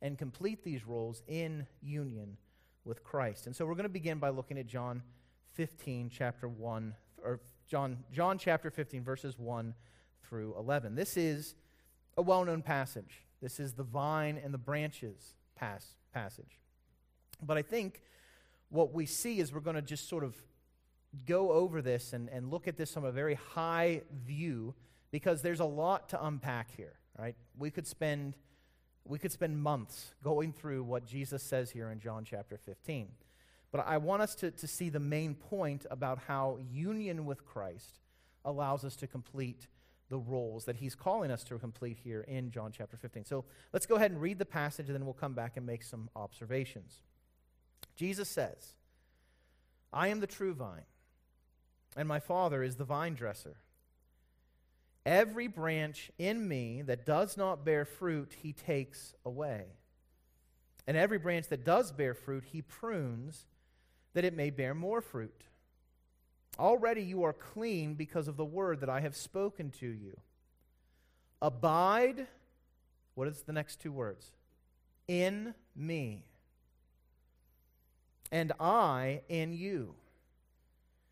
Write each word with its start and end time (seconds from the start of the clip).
and 0.00 0.16
complete 0.16 0.64
these 0.64 0.86
roles 0.86 1.22
in 1.26 1.66
union 1.82 2.38
with 2.86 3.04
Christ? 3.04 3.46
And 3.46 3.54
so 3.54 3.66
we're 3.66 3.74
going 3.74 3.82
to 3.82 3.90
begin 3.90 4.18
by 4.18 4.30
looking 4.30 4.56
at 4.58 4.66
John 4.66 5.02
15, 5.52 6.10
chapter 6.10 6.48
1, 6.48 6.94
or 7.22 7.40
John, 7.66 7.98
John 8.10 8.38
chapter 8.38 8.70
15, 8.70 9.04
verses 9.04 9.38
1 9.38 9.74
through 10.26 10.54
11. 10.56 10.94
This 10.94 11.16
is 11.16 11.54
a 12.16 12.22
well 12.22 12.44
known 12.44 12.62
passage. 12.62 13.24
This 13.42 13.60
is 13.60 13.74
the 13.74 13.82
vine 13.82 14.40
and 14.42 14.54
the 14.54 14.58
branches 14.58 15.34
pass, 15.54 15.94
passage. 16.14 16.60
But 17.42 17.58
I 17.58 17.62
think 17.62 18.02
what 18.68 18.92
we 18.92 19.06
see 19.06 19.40
is 19.40 19.52
we're 19.52 19.60
going 19.60 19.76
to 19.76 19.82
just 19.82 20.08
sort 20.08 20.24
of 20.24 20.34
go 21.26 21.52
over 21.52 21.82
this 21.82 22.12
and, 22.12 22.28
and 22.28 22.50
look 22.50 22.68
at 22.68 22.76
this 22.76 22.92
from 22.92 23.04
a 23.04 23.12
very 23.12 23.34
high 23.34 24.02
view 24.26 24.74
because 25.10 25.42
there's 25.42 25.60
a 25.60 25.64
lot 25.64 26.08
to 26.10 26.24
unpack 26.24 26.70
here, 26.76 26.94
right? 27.18 27.36
We 27.58 27.70
could 27.70 27.86
spend 27.86 28.34
we 29.04 29.18
could 29.18 29.32
spend 29.32 29.58
months 29.58 30.14
going 30.22 30.52
through 30.52 30.84
what 30.84 31.06
Jesus 31.06 31.42
says 31.42 31.70
here 31.70 31.90
in 31.90 31.98
John 31.98 32.26
chapter 32.26 32.58
15. 32.58 33.08
But 33.72 33.86
I 33.86 33.96
want 33.96 34.20
us 34.20 34.34
to, 34.36 34.50
to 34.50 34.66
see 34.66 34.90
the 34.90 35.00
main 35.00 35.34
point 35.34 35.86
about 35.90 36.18
how 36.28 36.58
union 36.70 37.24
with 37.24 37.44
Christ 37.44 38.00
allows 38.44 38.84
us 38.84 38.96
to 38.96 39.06
complete 39.06 39.66
the 40.08 40.18
roles 40.18 40.64
that 40.64 40.76
he's 40.76 40.94
calling 40.94 41.30
us 41.30 41.44
to 41.44 41.58
complete 41.58 41.98
here 42.02 42.22
in 42.22 42.50
John 42.50 42.72
chapter 42.72 42.96
15. 42.96 43.24
So 43.24 43.44
let's 43.72 43.86
go 43.86 43.96
ahead 43.96 44.10
and 44.10 44.20
read 44.20 44.38
the 44.38 44.46
passage, 44.46 44.86
and 44.88 44.94
then 44.94 45.04
we'll 45.04 45.14
come 45.14 45.34
back 45.34 45.56
and 45.56 45.66
make 45.66 45.82
some 45.82 46.08
observations. 46.16 47.00
Jesus 47.94 48.28
says, 48.28 48.74
I 49.92 50.08
am 50.08 50.20
the 50.20 50.26
true 50.26 50.54
vine, 50.54 50.84
and 51.96 52.06
my 52.06 52.20
Father 52.20 52.62
is 52.62 52.76
the 52.76 52.84
vine 52.84 53.14
dresser. 53.14 53.56
Every 55.06 55.46
branch 55.46 56.10
in 56.18 56.46
me 56.46 56.82
that 56.82 57.06
does 57.06 57.36
not 57.36 57.64
bear 57.64 57.84
fruit, 57.84 58.36
he 58.42 58.52
takes 58.52 59.14
away. 59.24 59.64
And 60.86 60.96
every 60.96 61.18
branch 61.18 61.48
that 61.48 61.64
does 61.64 61.92
bear 61.92 62.14
fruit, 62.14 62.44
he 62.52 62.62
prunes 62.62 63.46
that 64.14 64.24
it 64.24 64.34
may 64.34 64.50
bear 64.50 64.74
more 64.74 65.00
fruit. 65.00 65.44
Already 66.58 67.02
you 67.02 67.22
are 67.22 67.32
clean 67.32 67.94
because 67.94 68.26
of 68.26 68.36
the 68.36 68.44
word 68.44 68.80
that 68.80 68.88
I 68.88 69.00
have 69.00 69.14
spoken 69.14 69.70
to 69.80 69.86
you. 69.86 70.18
Abide, 71.40 72.26
what 73.14 73.28
is 73.28 73.42
the 73.42 73.52
next 73.52 73.80
two 73.80 73.92
words? 73.92 74.32
In 75.06 75.54
me. 75.76 76.24
And 78.32 78.52
I 78.58 79.22
in 79.28 79.52
you. 79.52 79.94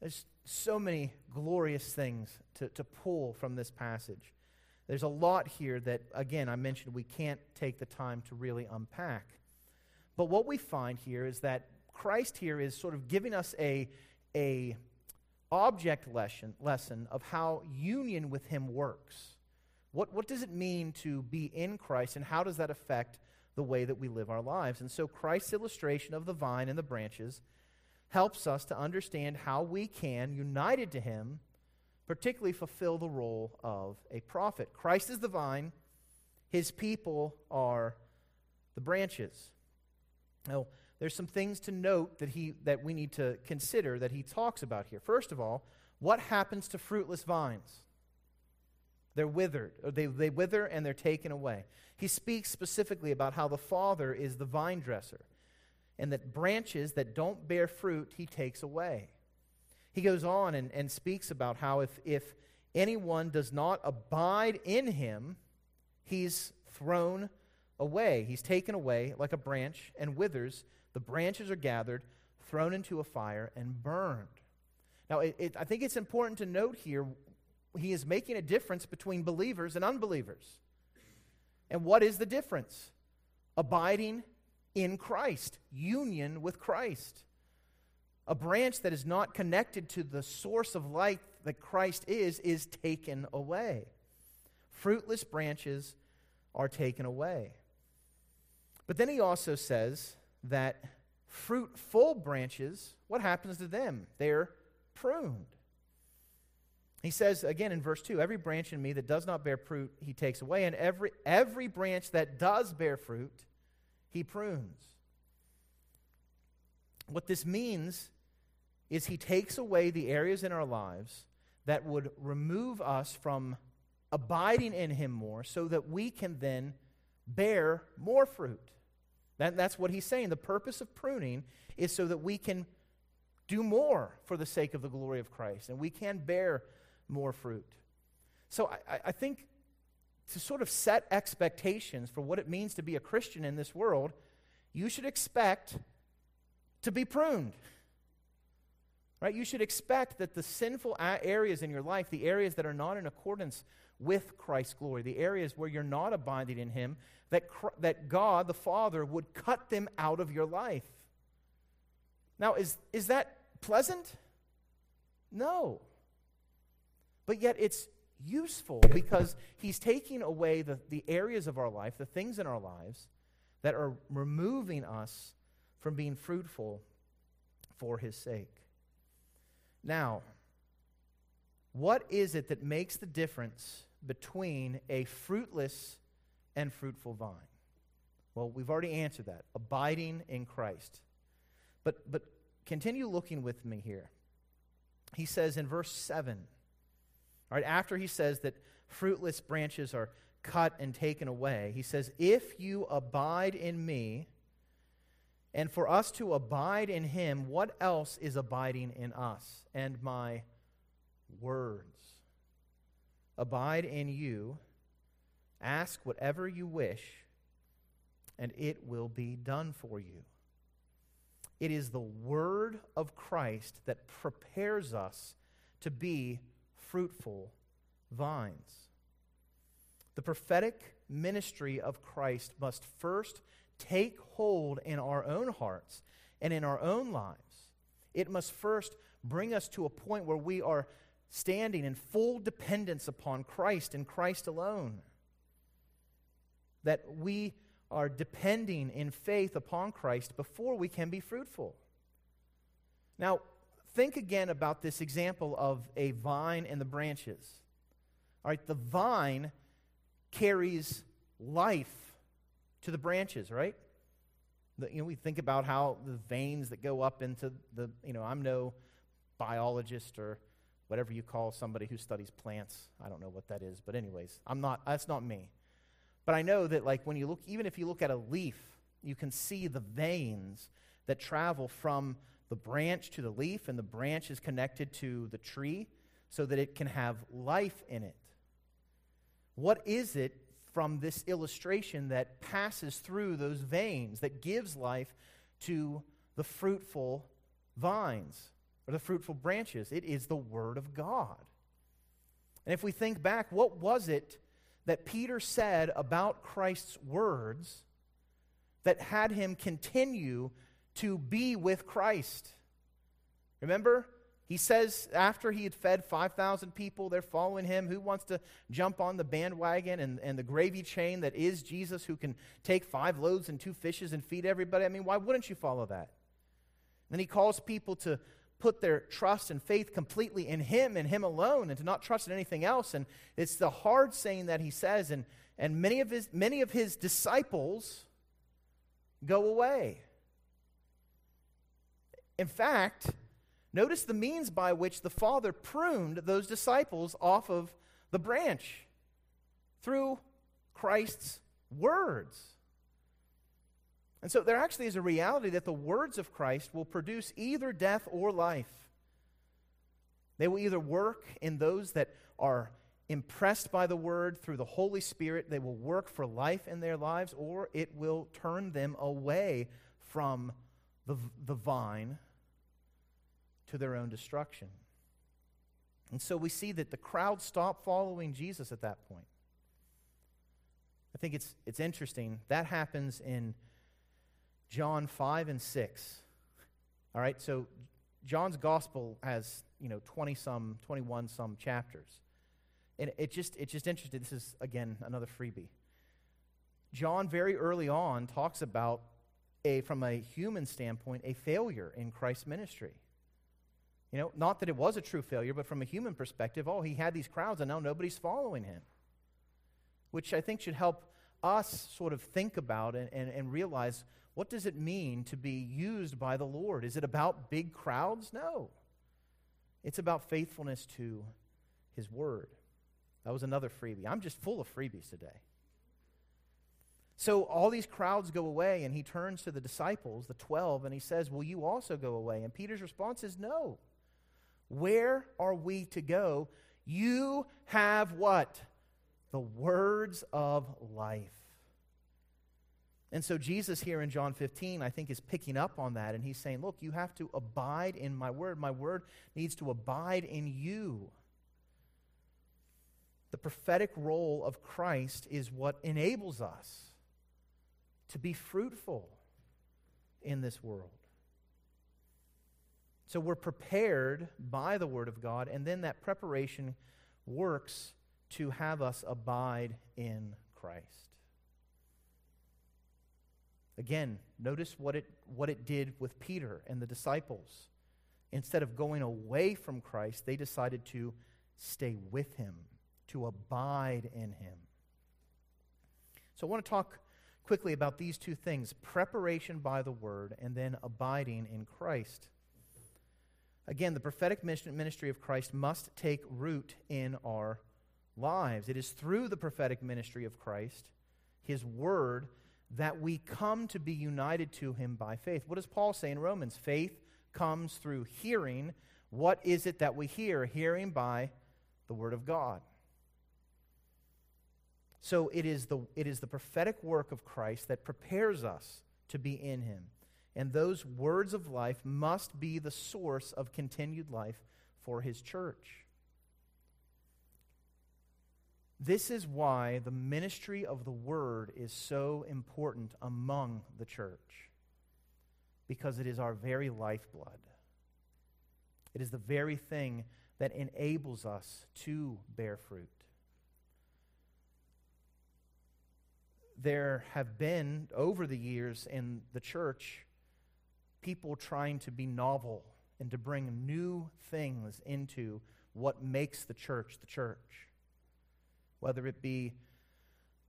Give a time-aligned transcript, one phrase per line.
[0.00, 4.32] There's so many glorious things to, to pull from this passage.
[4.86, 8.66] There's a lot here that, again, I mentioned we can't take the time to really
[8.70, 9.26] unpack.
[10.16, 13.88] But what we find here is that Christ here is sort of giving us a,
[14.34, 14.76] a
[15.50, 19.36] object lesson, lesson of how union with him works.
[19.92, 23.18] What, what does it mean to be in Christ, and how does that affect
[23.56, 24.80] the way that we live our lives?
[24.80, 27.40] And so Christ's illustration of the vine and the branches
[28.08, 31.40] helps us to understand how we can, united to him,
[32.06, 34.70] particularly fulfill the role of a prophet.
[34.72, 35.72] Christ is the vine,
[36.48, 37.96] his people are
[38.74, 39.50] the branches.
[40.48, 40.66] Now,
[40.98, 44.62] there's some things to note that, he, that we need to consider that he talks
[44.62, 45.00] about here.
[45.00, 45.64] First of all,
[46.00, 47.82] what happens to fruitless vines?
[49.14, 49.72] They're withered.
[49.84, 51.66] They, they wither and they're taken away.
[51.96, 55.20] He speaks specifically about how the Father is the vine dresser
[55.98, 59.08] and that branches that don't bear fruit, he takes away.
[59.92, 62.34] He goes on and, and speaks about how if, if
[62.74, 65.36] anyone does not abide in him,
[66.04, 67.30] he's thrown
[67.80, 68.24] away.
[68.28, 70.64] He's taken away like a branch and withers.
[70.92, 72.02] The branches are gathered,
[72.48, 74.28] thrown into a fire, and burned.
[75.10, 77.06] Now, it, it, I think it's important to note here
[77.78, 80.58] he is making a difference between believers and unbelievers.
[81.70, 82.92] And what is the difference?
[83.56, 84.22] Abiding
[84.74, 87.24] in Christ, union with Christ.
[88.26, 92.66] A branch that is not connected to the source of life that Christ is, is
[92.66, 93.86] taken away.
[94.70, 95.94] Fruitless branches
[96.54, 97.52] are taken away.
[98.86, 100.82] But then he also says that
[101.26, 104.06] fruitful branches, what happens to them?
[104.18, 104.50] They're
[104.94, 105.46] pruned.
[107.02, 109.92] He says again in verse 2 Every branch in me that does not bear fruit,
[110.04, 113.44] he takes away, and every, every branch that does bear fruit,
[114.10, 114.78] he prunes.
[117.06, 118.10] What this means
[118.90, 121.24] is he takes away the areas in our lives
[121.66, 123.56] that would remove us from
[124.10, 126.74] abiding in him more so that we can then
[127.26, 128.70] bear more fruit.
[129.36, 130.30] That, that's what he's saying.
[130.30, 131.44] The purpose of pruning
[131.76, 132.66] is so that we can
[133.46, 136.62] do more for the sake of the glory of Christ and we can bear
[137.08, 137.66] more fruit.
[138.48, 139.46] So I, I think
[140.32, 143.74] to sort of set expectations for what it means to be a Christian in this
[143.74, 144.12] world,
[144.72, 145.78] you should expect
[146.82, 147.52] to be pruned.
[149.20, 149.34] Right?
[149.34, 152.96] You should expect that the sinful areas in your life, the areas that are not
[152.96, 153.64] in accordance
[153.98, 156.96] with Christ's glory, the areas where you're not abiding in Him,
[157.30, 157.44] that,
[157.80, 160.84] that God, the Father, would cut them out of your life.
[162.38, 164.12] Now, is, is that pleasant?
[165.32, 165.80] No.
[167.26, 167.88] But yet it's
[168.24, 172.60] useful because He's taking away the, the areas of our life, the things in our
[172.60, 173.08] lives
[173.62, 175.34] that are removing us
[175.80, 176.82] from being fruitful
[177.76, 178.62] for his sake.
[179.84, 180.22] Now,
[181.72, 185.98] what is it that makes the difference between a fruitless
[186.56, 187.34] and fruitful vine?
[188.34, 191.00] Well, we've already answered that abiding in Christ.
[191.84, 192.22] But, but
[192.66, 194.10] continue looking with me here.
[195.16, 196.38] He says in verse 7,
[197.50, 198.56] right after he says that
[198.86, 200.10] fruitless branches are
[200.42, 204.28] cut and taken away, he says, If you abide in me,
[205.54, 209.62] and for us to abide in him, what else is abiding in us?
[209.74, 210.42] And my
[211.40, 211.84] words
[213.36, 214.58] abide in you.
[215.60, 217.02] Ask whatever you wish,
[218.38, 220.24] and it will be done for you.
[221.58, 225.34] It is the word of Christ that prepares us
[225.80, 226.40] to be
[226.88, 227.52] fruitful
[228.10, 228.88] vines.
[230.14, 233.40] The prophetic ministry of Christ must first
[233.78, 236.02] take hold in our own hearts
[236.40, 237.68] and in our own lives.
[238.14, 240.88] It must first bring us to a point where we are
[241.30, 245.00] standing in full dependence upon Christ and Christ alone.
[246.84, 247.54] That we
[247.90, 251.74] are depending in faith upon Christ before we can be fruitful.
[253.18, 253.40] Now,
[253.98, 257.44] think again about this example of a vine and the branches.
[258.44, 259.50] All right, the vine
[260.30, 261.02] carries
[261.40, 261.92] life
[262.82, 263.74] to the branches, right?
[264.78, 268.12] The, you know, we think about how the veins that go up into the, you
[268.12, 268.72] know, I'm no
[269.36, 270.38] biologist or
[270.86, 272.90] whatever you call somebody who studies plants.
[273.04, 275.48] I don't know what that is, but anyways, I'm not, that's not me.
[276.24, 278.60] But I know that like when you look, even if you look at a leaf,
[279.02, 280.70] you can see the veins
[281.08, 282.16] that travel from
[282.48, 285.86] the branch to the leaf, and the branch is connected to the tree
[286.30, 288.16] so that it can have life in it.
[289.54, 290.36] What is it
[290.72, 295.12] from this illustration that passes through those veins, that gives life
[295.60, 296.02] to
[296.36, 297.26] the fruitful
[297.76, 298.50] vines
[298.86, 299.92] or the fruitful branches.
[299.92, 301.36] It is the Word of God.
[302.64, 304.38] And if we think back, what was it
[304.86, 307.82] that Peter said about Christ's words
[308.84, 310.50] that had him continue
[310.98, 312.54] to be with Christ?
[313.60, 314.06] Remember?
[314.48, 317.86] He says after he had fed 5,000 people, they're following him.
[317.86, 322.04] Who wants to jump on the bandwagon and, and the gravy chain that is Jesus,
[322.04, 322.34] who can
[322.64, 324.86] take five loaves and two fishes and feed everybody?
[324.86, 326.08] I mean, why wouldn't you follow that?
[327.10, 328.18] Then he calls people to
[328.58, 332.26] put their trust and faith completely in him and him alone and to not trust
[332.26, 332.94] in anything else.
[332.94, 333.04] And
[333.36, 335.10] it's the hard saying that he says.
[335.10, 335.26] And,
[335.58, 338.06] and many, of his, many of his disciples
[339.24, 340.00] go away.
[342.38, 343.10] In fact,
[343.72, 347.72] notice the means by which the Father pruned those disciples off of
[348.10, 348.86] the branch
[349.82, 350.18] through
[350.72, 351.40] Christ's
[351.76, 352.40] words.
[354.22, 357.72] And so there actually is a reality that the words of Christ will produce either
[357.72, 358.72] death or life.
[360.38, 362.70] They will either work in those that are
[363.08, 366.96] impressed by the word through the Holy Spirit, they will work for life in their
[366.96, 369.68] lives, or it will turn them away
[370.10, 370.52] from
[371.06, 372.18] the, the vine
[373.68, 374.68] to their own destruction.
[376.10, 379.26] And so we see that the crowd stopped following Jesus at that point.
[381.14, 382.40] I think it's, it's interesting.
[382.48, 383.54] That happens in
[384.68, 386.22] John 5 and 6.
[387.14, 387.66] All right, so
[388.24, 392.20] John's gospel has, you know, 20 some, 21 some chapters.
[392.98, 394.20] And it just, it's just interesting.
[394.20, 395.68] This is, again, another freebie.
[396.92, 399.02] John, very early on, talks about,
[399.64, 402.92] a, from a human standpoint, a failure in Christ's ministry.
[404.12, 406.80] You know, not that it was a true failure, but from a human perspective, oh,
[406.80, 408.80] he had these crowds and now nobody's following him.
[410.10, 411.04] Which I think should help
[411.42, 415.50] us sort of think about and, and, and realize what does it mean to be
[415.50, 416.84] used by the Lord?
[416.84, 418.32] Is it about big crowds?
[418.32, 418.70] No.
[419.82, 421.24] It's about faithfulness to
[421.94, 422.48] his word.
[423.24, 424.06] That was another freebie.
[424.08, 425.42] I'm just full of freebies today.
[427.16, 430.94] So all these crowds go away, and he turns to the disciples, the 12, and
[430.94, 432.44] he says, Will you also go away?
[432.44, 433.78] And Peter's response is, No.
[434.68, 436.48] Where are we to go?
[436.84, 438.60] You have what?
[439.32, 441.32] The words of life.
[443.10, 446.22] And so Jesus here in John 15, I think, is picking up on that, and
[446.22, 448.58] he's saying, Look, you have to abide in my word.
[448.58, 449.04] My word
[449.34, 451.10] needs to abide in you.
[453.30, 456.92] The prophetic role of Christ is what enables us
[458.08, 459.08] to be fruitful
[460.22, 460.97] in this world.
[463.08, 466.74] So we're prepared by the Word of God, and then that preparation
[467.26, 467.94] works
[468.30, 471.08] to have us abide in Christ.
[473.78, 477.68] Again, notice what it, what it did with Peter and the disciples.
[478.30, 481.14] Instead of going away from Christ, they decided to
[481.56, 482.54] stay with him,
[483.06, 484.58] to abide in him.
[486.34, 486.98] So I want to talk
[487.42, 492.28] quickly about these two things preparation by the word and then abiding in Christ.
[493.68, 497.60] Again, the prophetic ministry of Christ must take root in our
[498.16, 498.70] lives.
[498.70, 500.88] It is through the prophetic ministry of Christ,
[501.42, 502.28] his word,
[502.76, 505.42] that we come to be united to him by faith.
[505.46, 506.56] What does Paul say in Romans?
[506.56, 506.98] Faith
[507.34, 508.72] comes through hearing.
[509.10, 510.46] What is it that we hear?
[510.46, 511.30] Hearing by
[511.88, 512.62] the word of God.
[515.02, 519.18] So it is the, it is the prophetic work of Christ that prepares us to
[519.18, 519.84] be in him.
[520.38, 524.38] And those words of life must be the source of continued life
[524.84, 525.84] for his church.
[528.78, 534.48] This is why the ministry of the word is so important among the church,
[535.66, 537.40] because it is our very lifeblood.
[538.94, 540.04] It is the very thing
[540.38, 542.88] that enables us to bear fruit.
[546.56, 550.04] There have been, over the years in the church,
[551.00, 552.64] people trying to be novel
[553.00, 555.40] and to bring new things into
[555.72, 557.68] what makes the church the church.
[558.80, 559.52] Whether it be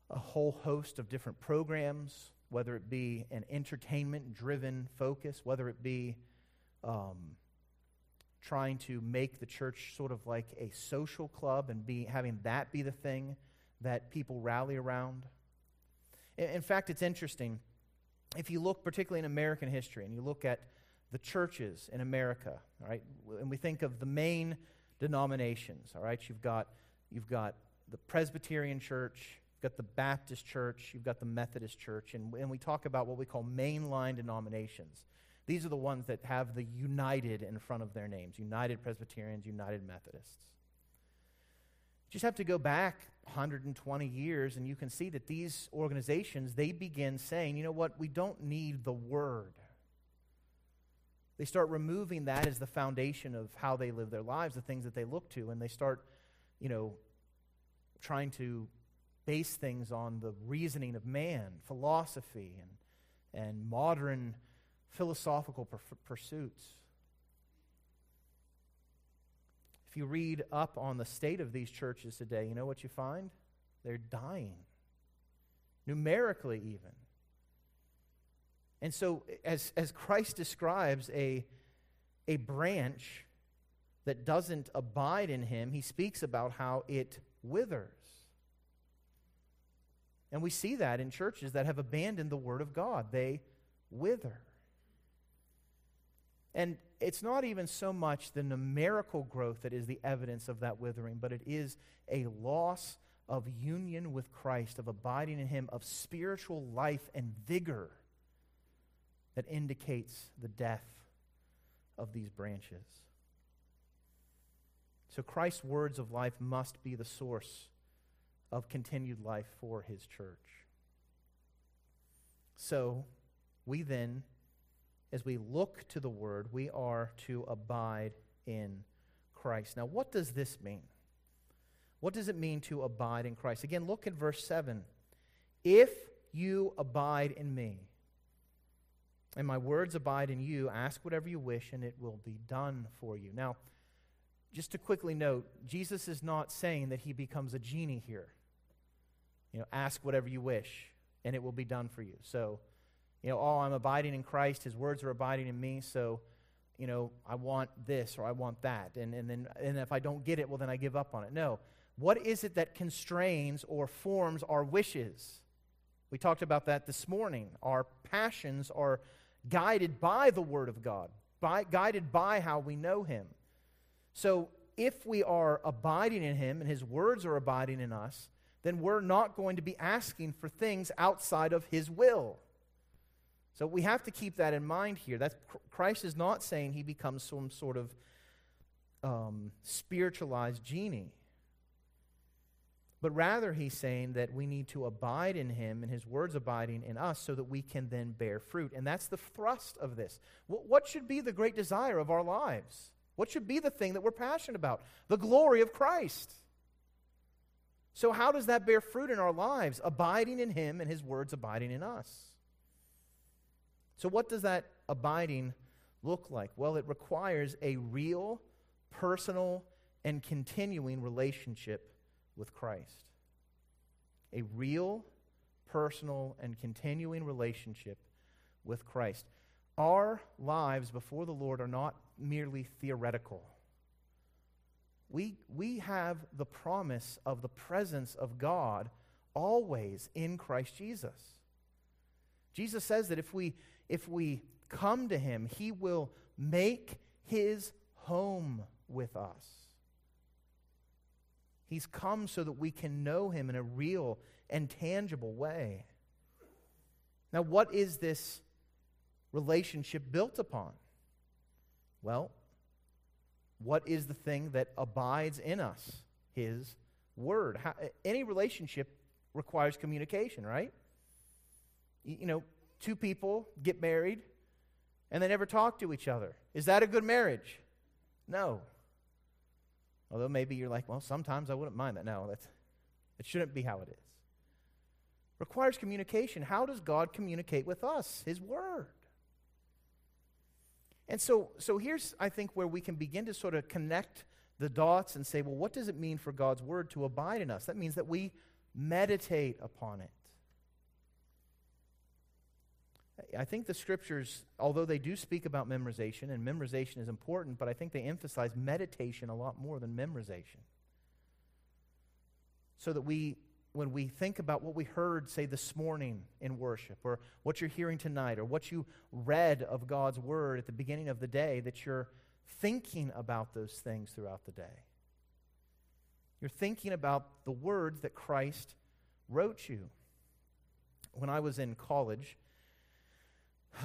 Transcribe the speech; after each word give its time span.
a 0.10 0.18
whole 0.18 0.58
host 0.64 1.00
of 1.00 1.10
different 1.10 1.40
programs, 1.40 2.32
whether 2.50 2.76
it 2.76 2.90
be 2.90 3.26
an 3.32 3.46
entertainment 3.50 4.34
driven 4.34 4.88
focus, 4.98 5.42
whether 5.44 5.70
it 5.70 5.82
be 5.84 6.16
um, 6.84 7.36
trying 8.42 8.78
to 8.78 9.02
make 9.02 9.40
the 9.40 9.46
church 9.46 9.94
sort 9.96 10.12
of 10.12 10.26
like 10.26 10.48
a 10.58 10.70
social 10.74 11.28
club 11.28 11.70
and 11.70 11.86
be, 11.86 12.06
having 12.06 12.40
that 12.44 12.72
be 12.72 12.82
the 12.82 12.92
thing 12.92 13.36
that 13.82 14.10
people 14.10 14.40
rally 14.40 14.76
around. 14.76 15.26
In, 16.38 16.50
in 16.50 16.62
fact, 16.62 16.90
it's 16.90 17.02
interesting 17.02 17.60
if 18.38 18.50
you 18.50 18.60
look 18.60 18.84
particularly 18.84 19.20
in 19.20 19.26
American 19.26 19.70
history 19.70 20.06
and 20.06 20.14
you 20.14 20.22
look 20.22 20.46
at 20.46 20.60
the 21.12 21.18
churches 21.18 21.90
in 21.92 22.02
America, 22.02 22.60
all 22.82 22.88
right, 22.88 23.02
and 23.40 23.50
we 23.50 23.58
think 23.58 23.82
of 23.82 24.00
the 24.00 24.06
main 24.06 24.58
denominations, 25.00 25.92
all 25.96 26.04
right, 26.04 26.20
you've 26.28 26.42
got, 26.42 26.68
you've 27.10 27.28
got 27.28 27.56
the 27.90 27.98
Presbyterian 27.98 28.80
Church, 28.80 29.42
you've 29.56 29.72
got 29.72 29.78
the 29.78 29.84
Baptist 29.84 30.46
Church, 30.46 30.92
you've 30.94 31.04
got 31.04 31.20
the 31.20 31.26
Methodist 31.26 31.80
Church, 31.80 32.14
and, 32.14 32.34
and 32.36 32.50
we 32.50 32.58
talk 32.58 32.86
about 32.86 33.08
what 33.08 33.18
we 33.18 33.26
call 33.26 33.44
mainline 33.44 34.16
denominations. 34.16 35.06
These 35.48 35.66
are 35.66 35.70
the 35.70 35.76
ones 35.76 36.06
that 36.06 36.20
have 36.26 36.54
the 36.54 36.64
United 36.64 37.42
in 37.42 37.58
front 37.58 37.82
of 37.82 37.94
their 37.96 38.08
names 38.08 38.38
United 38.38 38.84
Presbyterians, 38.84 39.48
United 39.48 39.82
Methodists. 39.86 40.38
You 42.08 42.14
just 42.14 42.24
have 42.24 42.36
to 42.36 42.44
go 42.44 42.60
back 42.60 43.02
120 43.30 44.08
years 44.08 44.58
and 44.58 44.68
you 44.68 44.76
can 44.76 44.90
see 44.90 45.10
that 45.10 45.28
these 45.28 45.70
organizations 45.74 46.54
they 46.54 46.72
begin 46.72 47.18
saying 47.18 47.58
you 47.58 47.64
know 47.64 47.72
what? 47.72 48.00
We 48.00 48.08
don't 48.08 48.44
need 48.44 48.84
the 48.84 48.94
word. 48.94 49.54
They 51.38 51.46
start 51.46 51.70
removing 51.70 52.26
that 52.26 52.48
as 52.48 52.60
the 52.60 52.68
foundation 52.68 53.34
of 53.34 53.50
how 53.56 53.78
they 53.78 53.92
live 53.92 54.10
their 54.10 54.22
lives 54.22 54.56
the 54.56 54.62
things 54.62 54.84
that 54.84 54.96
they 54.96 55.06
look 55.06 55.30
to 55.30 55.50
and 55.52 55.62
they 55.62 55.68
start 55.68 56.04
you 56.60 56.70
know 56.70 56.94
trying 58.02 58.32
to 58.32 58.68
base 59.26 59.56
things 59.56 59.92
on 59.92 60.20
the 60.20 60.34
reasoning 60.48 60.96
of 60.96 61.06
man 61.06 61.46
philosophy 61.68 62.56
and, 62.60 63.44
and 63.46 63.70
modern 63.70 64.34
philosophical 64.90 65.68
pursuits 66.06 66.74
If 69.90 69.98
you 69.98 70.06
read 70.06 70.44
up 70.52 70.78
on 70.78 70.98
the 70.98 71.06
state 71.06 71.42
of 71.42 71.52
these 71.52 71.70
churches 71.70 72.16
today, 72.16 72.46
you 72.48 72.54
know 72.54 72.66
what 72.66 72.84
you 72.84 72.90
find? 72.90 73.32
They're 73.84 73.98
dying, 73.98 74.58
numerically, 75.88 76.60
even. 76.60 76.92
And 78.82 78.94
so, 78.94 79.24
as, 79.44 79.74
as 79.76 79.92
Christ 79.92 80.36
describes 80.36 81.10
a, 81.14 81.46
a 82.28 82.38
branch 82.38 83.26
that 84.06 84.26
doesn't 84.26 84.70
abide 84.76 85.30
in 85.30 85.44
him, 85.44 85.72
he 85.72 85.82
speaks 85.82 86.24
about 86.24 86.52
how 86.54 86.84
it 86.88 87.20
withers. 87.44 87.90
And 90.32 90.42
we 90.42 90.50
see 90.50 90.76
that 90.76 91.00
in 91.00 91.10
churches 91.10 91.54
that 91.54 91.66
have 91.66 91.80
abandoned 91.80 92.30
the 92.30 92.38
Word 92.38 92.62
of 92.62 92.74
God. 92.74 93.08
They 93.12 93.42
wither. 93.90 94.40
And 96.54 96.78
it's 97.00 97.22
not 97.24 97.44
even 97.44 97.68
so 97.68 97.94
much 97.94 98.32
the 98.32 98.44
numerical 98.44 99.24
growth 99.24 99.62
that 99.62 99.74
is 99.74 99.86
the 99.86 100.00
evidence 100.04 100.50
of 100.50 100.62
that 100.62 100.80
withering, 100.80 101.18
but 101.22 101.32
it 101.32 101.42
is 101.46 101.78
a 102.12 102.26
loss 102.42 102.98
of 103.28 103.48
union 103.62 104.12
with 104.12 104.32
Christ, 104.32 104.80
of 104.80 104.88
abiding 104.88 105.40
in 105.40 105.48
Him, 105.48 105.70
of 105.72 105.84
spiritual 105.84 106.66
life 106.74 107.10
and 107.14 107.34
vigor 107.48 107.92
that 109.36 109.46
indicates 109.48 110.32
the 110.42 110.48
death 110.48 110.84
of 111.98 112.12
these 112.14 112.30
branches. 112.30 112.84
So 115.16 115.22
Christ's 115.22 115.64
words 115.64 116.00
of 116.00 116.12
life 116.12 116.34
must 116.40 116.84
be 116.84 116.96
the 116.96 117.06
source 117.06 117.68
of 118.52 118.70
continued 118.70 119.24
life 119.24 119.48
for 119.62 119.84
His 119.84 120.06
church. 120.06 120.38
So 122.56 123.06
we 123.66 123.84
then 123.84 124.24
as 125.12 125.26
we 125.26 125.38
look 125.38 125.88
to 125.90 126.00
the 126.00 126.10
Word, 126.10 126.48
we 126.52 126.70
are 126.70 127.12
to 127.28 127.44
abide 127.48 128.14
in 128.46 128.84
Christ. 129.34 129.78
Now, 129.78 129.86
what 129.86 130.12
does 130.12 130.32
this 130.32 130.58
mean? 130.62 130.82
What 132.00 132.14
does 132.14 132.30
it 132.30 132.36
mean 132.36 132.62
to 132.62 132.84
abide 132.84 133.26
in 133.26 133.36
Christ? 133.36 133.64
Again, 133.64 133.86
look 133.86 134.08
at 134.08 134.14
verse 134.14 134.46
7. 134.46 134.84
If 135.64 135.90
you 136.32 136.74
abide 136.78 137.32
in 137.32 137.54
me, 137.54 137.80
and 139.36 139.46
my 139.46 139.58
words 139.58 139.96
abide 139.96 140.30
in 140.30 140.40
you, 140.40 140.70
ask 140.70 141.04
whatever 141.04 141.30
you 141.30 141.40
wish, 141.40 141.72
and 141.74 141.84
it 141.84 141.96
will 142.00 142.20
be 142.24 142.40
done 142.48 142.88
for 143.00 143.18
you. 143.18 143.32
Now, 143.34 143.58
just 144.54 144.72
to 144.72 144.78
quickly 144.78 145.14
note, 145.14 145.46
Jesus 145.68 146.08
is 146.08 146.24
not 146.24 146.52
saying 146.52 146.90
that 146.90 147.02
he 147.02 147.14
becomes 147.14 147.54
a 147.54 147.60
genie 147.60 148.04
here. 148.08 148.28
You 149.54 149.60
know, 149.60 149.66
ask 149.72 150.04
whatever 150.04 150.28
you 150.28 150.42
wish, 150.42 150.92
and 151.24 151.36
it 151.36 151.44
will 151.44 151.52
be 151.52 151.66
done 151.66 151.90
for 151.90 152.02
you. 152.02 152.16
So, 152.24 152.60
you 153.24 153.30
know, 153.30 153.40
oh, 153.40 153.60
I'm 153.60 153.74
abiding 153.74 154.14
in 154.14 154.24
Christ, 154.24 154.64
his 154.64 154.76
words 154.76 155.04
are 155.04 155.10
abiding 155.10 155.48
in 155.48 155.60
me, 155.60 155.82
so, 155.82 156.22
you 156.78 156.88
know, 156.88 157.12
I 157.28 157.36
want 157.36 157.70
this 157.86 158.18
or 158.18 158.26
I 158.26 158.32
want 158.32 158.62
that. 158.62 158.92
And, 158.96 159.14
and 159.14 159.30
then 159.30 159.48
and 159.62 159.78
if 159.78 159.92
I 159.92 160.00
don't 160.00 160.24
get 160.24 160.40
it, 160.40 160.48
well, 160.48 160.58
then 160.58 160.70
I 160.70 160.78
give 160.78 160.96
up 160.96 161.14
on 161.14 161.26
it. 161.26 161.34
No. 161.34 161.60
What 161.98 162.26
is 162.26 162.46
it 162.46 162.56
that 162.56 162.76
constrains 162.76 163.66
or 163.68 163.88
forms 163.88 164.42
our 164.44 164.64
wishes? 164.64 165.42
We 166.12 166.18
talked 166.18 166.42
about 166.42 166.66
that 166.68 166.88
this 166.88 167.08
morning. 167.08 167.50
Our 167.62 167.86
passions 168.10 168.72
are 168.72 169.02
guided 169.50 170.00
by 170.00 170.32
the 170.32 170.42
Word 170.42 170.70
of 170.70 170.82
God, 170.82 171.10
by, 171.42 171.66
guided 171.66 172.12
by 172.12 172.40
how 172.40 172.60
we 172.60 172.78
know 172.78 173.04
Him. 173.04 173.26
So 174.14 174.48
if 174.78 175.06
we 175.06 175.24
are 175.24 175.60
abiding 175.66 176.24
in 176.24 176.38
Him 176.38 176.62
and 176.62 176.70
His 176.70 176.84
words 176.84 177.26
are 177.26 177.36
abiding 177.36 177.82
in 177.82 177.92
us, 177.92 178.30
then 178.64 178.80
we're 178.80 179.02
not 179.02 179.36
going 179.36 179.58
to 179.58 179.62
be 179.62 179.78
asking 179.78 180.34
for 180.34 180.48
things 180.48 180.92
outside 180.98 181.52
of 181.52 181.66
His 181.66 181.90
will. 181.90 182.40
So 183.60 183.68
we 183.68 183.82
have 183.82 184.04
to 184.04 184.12
keep 184.12 184.38
that 184.38 184.54
in 184.54 184.66
mind 184.66 185.00
here. 185.00 185.18
That's, 185.18 185.36
Christ 185.70 186.06
is 186.06 186.16
not 186.16 186.42
saying 186.42 186.72
he 186.72 186.82
becomes 186.82 187.24
some 187.24 187.52
sort 187.52 187.76
of 187.76 187.94
um, 189.04 189.52
spiritualized 189.64 190.64
genie. 190.64 191.12
But 193.02 193.14
rather, 193.14 193.52
he's 193.52 193.74
saying 193.74 194.14
that 194.14 194.34
we 194.34 194.46
need 194.46 194.70
to 194.70 194.86
abide 194.86 195.36
in 195.36 195.50
him 195.50 195.84
and 195.84 195.92
his 195.92 196.08
words 196.08 196.36
abiding 196.36 196.84
in 196.84 196.98
us 196.98 197.20
so 197.20 197.36
that 197.36 197.50
we 197.50 197.62
can 197.62 197.90
then 197.90 198.12
bear 198.18 198.40
fruit. 198.40 198.72
And 198.74 198.88
that's 198.88 199.08
the 199.08 199.18
thrust 199.18 199.78
of 199.80 199.98
this. 199.98 200.22
What 200.48 200.88
should 200.88 201.06
be 201.06 201.20
the 201.20 201.34
great 201.34 201.58
desire 201.58 202.00
of 202.00 202.10
our 202.10 202.24
lives? 202.24 202.92
What 203.18 203.30
should 203.30 203.46
be 203.46 203.60
the 203.60 203.70
thing 203.70 203.92
that 203.92 204.04
we're 204.04 204.12
passionate 204.12 204.56
about? 204.56 204.84
The 205.10 205.18
glory 205.18 205.60
of 205.60 205.74
Christ. 205.74 206.34
So, 207.94 208.14
how 208.14 208.32
does 208.32 208.46
that 208.46 208.66
bear 208.66 208.80
fruit 208.80 209.12
in 209.12 209.20
our 209.20 209.34
lives? 209.34 209.82
Abiding 209.84 210.40
in 210.40 210.52
him 210.52 210.80
and 210.80 210.90
his 210.90 211.04
words 211.04 211.34
abiding 211.34 211.72
in 211.72 211.84
us. 211.84 212.29
So, 214.00 214.08
what 214.08 214.30
does 214.30 214.44
that 214.44 214.64
abiding 214.88 215.54
look 216.04 216.28
like? 216.30 216.52
Well, 216.56 216.78
it 216.78 216.86
requires 216.88 217.58
a 217.62 217.76
real, 217.76 218.42
personal, 218.92 219.66
and 220.06 220.24
continuing 220.24 221.02
relationship 221.02 221.92
with 222.38 222.54
Christ. 222.54 223.04
A 224.34 224.44
real, 224.56 225.04
personal, 225.70 226.38
and 226.42 226.58
continuing 226.62 227.26
relationship 227.26 227.98
with 228.64 228.86
Christ. 228.86 229.26
Our 229.78 230.22
lives 230.38 230.92
before 230.92 231.26
the 231.26 231.34
Lord 231.34 231.60
are 231.60 231.68
not 231.68 231.96
merely 232.18 232.70
theoretical. 232.80 233.44
We, 235.10 235.36
we 235.54 235.80
have 235.80 236.20
the 236.38 236.46
promise 236.46 237.20
of 237.26 237.42
the 237.42 237.50
presence 237.50 238.16
of 238.16 238.38
God 238.38 238.90
always 239.34 240.10
in 240.16 240.38
Christ 240.38 240.78
Jesus. 240.78 241.40
Jesus 242.54 242.86
says 242.86 243.10
that 243.10 243.20
if 243.20 243.34
we 243.34 243.56
if 243.90 244.08
we 244.08 244.42
come 244.70 245.10
to 245.10 245.18
him, 245.18 245.50
he 245.58 245.72
will 245.72 246.12
make 246.38 247.00
his 247.26 247.74
home 247.96 248.64
with 248.88 249.16
us. 249.18 249.46
He's 251.66 251.86
come 251.86 252.28
so 252.28 252.44
that 252.44 252.54
we 252.54 252.72
can 252.72 253.04
know 253.04 253.30
him 253.30 253.50
in 253.50 253.56
a 253.56 253.62
real 253.62 254.18
and 254.50 254.70
tangible 254.70 255.34
way. 255.34 255.86
Now, 257.32 257.42
what 257.42 257.74
is 257.74 257.98
this 257.98 258.42
relationship 259.32 260.12
built 260.12 260.40
upon? 260.40 260.72
Well, 262.02 262.32
what 263.64 263.88
is 263.88 264.08
the 264.08 264.14
thing 264.14 264.52
that 264.52 264.70
abides 264.78 265.38
in 265.38 265.60
us? 265.60 266.02
His 266.34 266.76
word. 267.16 267.58
How, 267.58 267.74
any 268.04 268.24
relationship 268.24 268.88
requires 269.34 269.78
communication, 269.78 270.46
right? 270.46 270.74
You 272.04 272.26
know, 272.26 272.44
two 272.80 272.96
people 272.96 273.48
get 273.62 273.82
married 273.82 274.20
and 275.12 275.22
they 275.22 275.28
never 275.28 275.46
talk 275.46 275.80
to 275.80 275.94
each 275.94 276.08
other. 276.08 276.36
Is 276.54 276.66
that 276.66 276.84
a 276.84 276.88
good 276.88 277.04
marriage? 277.04 277.60
No. 278.28 278.62
Although 280.12 280.30
maybe 280.30 280.56
you're 280.56 280.70
like, 280.70 280.88
well, 280.88 281.02
sometimes 281.02 281.50
I 281.50 281.54
wouldn't 281.54 281.76
mind 281.76 281.98
that. 281.98 282.06
No, 282.06 282.26
that's, 282.28 282.48
it 283.20 283.26
shouldn't 283.26 283.54
be 283.54 283.62
how 283.62 283.82
it 283.82 283.90
is. 283.90 284.04
Requires 285.40 285.78
communication. 285.78 286.42
How 286.42 286.66
does 286.66 286.80
God 286.80 287.14
communicate 287.14 287.66
with 287.66 287.84
us? 287.84 288.24
His 288.26 288.42
Word. 288.42 288.88
And 291.08 291.20
so, 291.20 291.50
so 291.58 291.78
here's, 291.78 292.14
I 292.20 292.30
think, 292.30 292.52
where 292.56 292.68
we 292.68 292.82
can 292.82 292.96
begin 292.96 293.26
to 293.26 293.34
sort 293.34 293.56
of 293.56 293.68
connect 293.68 294.26
the 294.60 294.70
dots 294.70 295.16
and 295.16 295.26
say, 295.26 295.42
well, 295.42 295.56
what 295.56 295.74
does 295.74 295.88
it 295.88 295.98
mean 295.98 296.18
for 296.18 296.32
God's 296.32 296.62
Word 296.62 296.90
to 296.92 297.06
abide 297.06 297.42
in 297.42 297.50
us? 297.50 297.66
That 297.66 297.78
means 297.78 297.96
that 297.96 298.08
we 298.08 298.32
meditate 298.76 299.58
upon 299.62 300.02
it. 300.02 300.12
I 303.38 303.46
think 303.46 303.68
the 303.68 303.74
scriptures, 303.74 304.44
although 304.60 304.86
they 304.86 304.98
do 304.98 305.16
speak 305.16 305.46
about 305.46 305.70
memorization, 305.70 306.32
and 306.32 306.46
memorization 306.46 306.98
is 306.98 307.08
important, 307.08 307.60
but 307.60 307.68
I 307.68 307.74
think 307.74 307.92
they 307.92 308.02
emphasize 308.02 308.52
meditation 308.56 309.30
a 309.30 309.36
lot 309.36 309.60
more 309.60 309.80
than 309.80 309.96
memorization. 309.96 310.62
So 312.78 312.94
that 312.94 313.02
we, 313.02 313.36
when 313.74 313.92
we 313.92 314.08
think 314.08 314.40
about 314.40 314.64
what 314.64 314.74
we 314.74 314.86
heard, 314.86 315.30
say, 315.30 315.46
this 315.46 315.76
morning 315.76 316.24
in 316.42 316.58
worship, 316.58 316.98
or 317.04 317.20
what 317.44 317.62
you're 317.62 317.70
hearing 317.70 317.98
tonight, 317.98 318.40
or 318.40 318.46
what 318.46 318.72
you 318.72 318.86
read 319.12 319.64
of 319.64 319.86
God's 319.86 320.18
word 320.18 320.58
at 320.58 320.66
the 320.66 320.72
beginning 320.72 321.10
of 321.10 321.20
the 321.20 321.28
day, 321.28 321.60
that 321.60 321.86
you're 321.86 322.08
thinking 322.62 323.12
about 323.16 323.54
those 323.54 323.74
things 323.74 324.12
throughout 324.12 324.46
the 324.46 324.52
day. 324.52 324.84
You're 326.42 326.50
thinking 326.50 326.94
about 326.94 327.28
the 327.44 327.52
words 327.52 328.00
that 328.02 328.16
Christ 328.16 328.74
wrote 329.28 329.68
you. 329.68 329.90
When 331.14 331.30
I 331.30 331.42
was 331.42 331.60
in 331.60 331.76
college, 331.76 332.38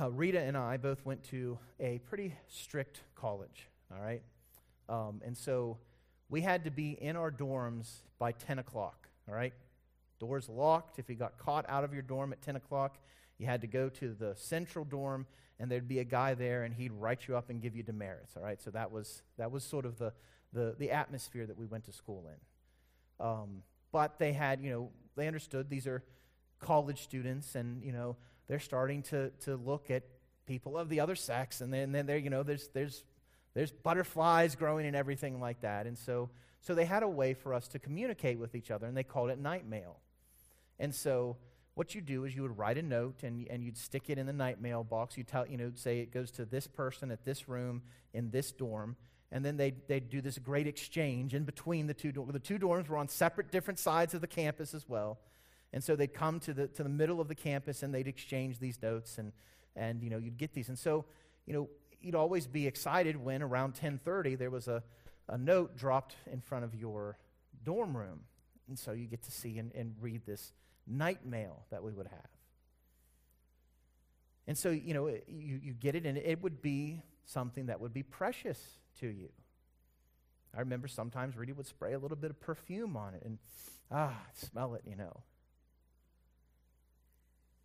uh, 0.01 0.11
Rita 0.11 0.41
and 0.41 0.57
I 0.57 0.77
both 0.77 1.05
went 1.05 1.23
to 1.25 1.59
a 1.81 1.99
pretty 1.99 2.35
strict 2.49 3.01
college, 3.15 3.69
all 3.93 4.03
right? 4.03 4.23
Um, 4.89 5.23
and 5.25 5.37
so 5.37 5.79
we 6.29 6.41
had 6.41 6.65
to 6.65 6.71
be 6.71 6.93
in 6.93 7.17
our 7.17 7.31
dorms 7.31 8.03
by 8.19 8.33
10 8.33 8.59
o'clock, 8.59 9.09
all 9.29 9.35
right? 9.35 9.53
Doors 10.19 10.49
locked. 10.49 10.99
If 10.99 11.09
you 11.09 11.15
got 11.15 11.39
caught 11.39 11.65
out 11.69 11.85
of 11.85 11.93
your 11.93 12.03
dorm 12.03 12.33
at 12.33 12.43
10 12.43 12.57
o'clock, 12.57 12.99
you 13.39 13.47
had 13.47 13.61
to 13.63 13.67
go 13.67 13.89
to 13.89 14.15
the 14.15 14.35
central 14.37 14.85
dorm, 14.85 15.27
and 15.59 15.71
there'd 15.71 15.89
be 15.89 16.01
a 16.01 16.05
guy 16.05 16.35
there, 16.35 16.65
and 16.65 16.75
he'd 16.75 16.93
write 16.93 17.29
you 17.29 17.37
up 17.37 17.51
and 17.51 17.61
give 17.61 17.77
you 17.77 17.83
demerits, 17.83 18.37
all 18.37 18.43
right? 18.43 18.61
So 18.61 18.71
that 18.71 18.91
was, 18.91 19.23
that 19.39 19.51
was 19.51 19.65
sort 19.65 19.87
of 19.87 19.99
the, 19.99 20.13
the, 20.53 20.75
the 20.79 20.91
atmosphere 20.91 21.47
that 21.47 21.57
we 21.57 21.67
went 21.67 21.85
to 21.85 21.93
school 21.93 22.27
in. 22.29 23.27
Um, 23.27 23.63
but 23.93 24.19
they 24.19 24.33
had, 24.33 24.61
you 24.61 24.71
know, 24.71 24.91
they 25.17 25.27
understood 25.27 25.71
these 25.71 25.87
are 25.87 26.03
college 26.59 27.03
students, 27.03 27.55
and, 27.55 27.83
you 27.83 27.93
know, 27.93 28.17
they're 28.49 28.59
starting 28.59 29.03
to, 29.05 29.31
to 29.41 29.57
look 29.57 29.91
at 29.91 30.03
people 30.47 30.77
of 30.77 30.89
the 30.89 31.01
other 31.01 31.15
sex, 31.15 31.61
and 31.61 31.73
then, 31.73 31.93
then 31.93 32.07
there, 32.07 32.19
you 32.19 32.31
know, 32.31 32.43
there's, 32.43 32.69
there's, 32.69 33.05
there's 33.55 33.73
butterflies 33.73 34.55
growing 34.57 34.87
and 34.87 34.97
everything 34.97 35.41
like 35.41 35.61
that. 35.63 35.87
And 35.87 35.97
so, 35.97 36.31
so 36.61 36.75
they 36.75 36.85
had 36.85 37.03
a 37.03 37.09
way 37.09 37.35
for 37.35 37.55
us 37.55 37.69
to 37.69 37.79
communicate 37.79 38.39
with 38.39 38.55
each 38.55 38.71
other, 38.71 38.87
and 38.87 38.97
they 38.97 39.03
called 39.03 39.31
it 39.31 39.39
night 39.39 39.67
mail. 39.67 39.97
And 40.79 40.95
so 40.95 41.37
what 41.75 41.95
you 41.95 42.01
do 42.01 42.25
is 42.25 42.35
you 42.35 42.43
would 42.43 42.57
write 42.57 42.79
a 42.79 42.83
note 42.83 43.23
and, 43.23 43.47
and 43.49 43.63
you'd 43.63 43.77
stick 43.77 44.09
it 44.09 44.19
in 44.19 44.27
the 44.27 44.33
night 44.33 44.61
mail 44.61 44.85
box. 44.85 45.19
You 45.19 45.25
tell, 45.25 45.47
you 45.47 45.57
know, 45.57 45.73
say 45.75 46.01
it 46.01 46.13
goes 46.13 46.31
to 46.33 46.45
this 46.45 46.67
person 46.67 47.11
at 47.11 47.25
this 47.25 47.49
room 47.49 47.83
in 48.13 48.31
this 48.31 48.53
dorm. 48.53 48.97
And 49.33 49.45
then 49.45 49.57
they'd, 49.57 49.89
they'd 49.89 50.09
do 50.09 50.21
this 50.21 50.39
great 50.39 50.69
exchange 50.69 51.35
in 51.35 51.45
between 51.45 51.89
the 51.89 51.95
two 51.95 52.13
dorms. 52.13 52.33
The 52.33 52.39
two 52.39 52.59
dorms 52.59 52.89
were 52.89 52.97
on 52.97 53.09
separate, 53.09 53.51
different 53.51 53.81
sides 53.81 54.15
of 54.15 54.21
the 54.21 54.29
campus 54.29 54.75
as 54.75 54.89
well. 54.89 55.19
And 55.75 55.83
so 55.83 55.97
they'd 55.97 56.15
come 56.15 56.39
to 56.41 56.55
the, 56.55 56.69
to 56.69 56.85
the 56.85 56.89
middle 56.89 57.21
of 57.21 57.27
the 57.27 57.35
campus 57.35 57.83
and 57.83 57.93
they'd 57.93 58.07
exchange 58.07 58.61
these 58.61 58.81
notes 58.81 59.19
and, 59.19 59.33
and, 59.75 60.01
you 60.05 60.09
know, 60.09 60.19
you'd 60.19 60.39
get 60.39 60.55
these. 60.55 60.69
And 60.69 60.79
so, 60.79 61.05
you 61.47 61.53
know, 61.53 61.69
you'd 62.01 62.15
always 62.15 62.47
be 62.47 62.69
excited 62.69 63.17
when 63.17 63.43
around 63.43 63.71
1030 63.71 64.37
there 64.37 64.51
was 64.51 64.69
a, 64.69 64.85
a 65.29 65.37
note 65.37 65.77
dropped 65.77 66.15
in 66.31 66.41
front 66.41 66.65
of 66.65 66.77
your 66.77 67.19
dorm 67.65 67.97
room. 67.97 68.21
And 68.69 68.79
so 68.79 68.93
you 68.93 69.07
get 69.07 69.25
to 69.25 69.33
see 69.33 69.59
and, 69.59 69.73
and 69.75 69.97
read 70.01 70.25
this 70.25 70.53
night 70.87 71.27
mail 71.27 71.65
that 71.71 71.83
we 71.83 71.93
would 71.93 72.07
have. 72.07 72.29
And 74.47 74.57
so, 74.57 74.71
you 74.71 74.95
know, 74.95 75.09
you, 75.09 75.59
you 75.61 75.73
get 75.73 75.97
it, 75.97 76.07
and 76.07 76.17
it 76.17 76.41
would 76.41 76.63
be 76.63 77.03
something 77.25 77.67
that 77.67 77.81
would 77.81 77.93
be 77.93 78.05
precious 78.05 78.61
to 79.01 79.09
you. 79.09 79.31
I 80.57 80.61
remember 80.61 80.87
sometimes 80.87 81.37
Rudy 81.37 81.53
would 81.53 81.67
spray 81.67 81.95
a 81.95 81.99
little 81.99 82.17
bit 82.17 82.31
of 82.31 82.39
perfume 82.39 82.97
on 82.97 83.15
it, 83.15 83.23
and 83.25 83.39
ah, 83.91 84.17
smell 84.35 84.75
it, 84.75 84.83
you 84.87 84.95
know. 84.95 85.23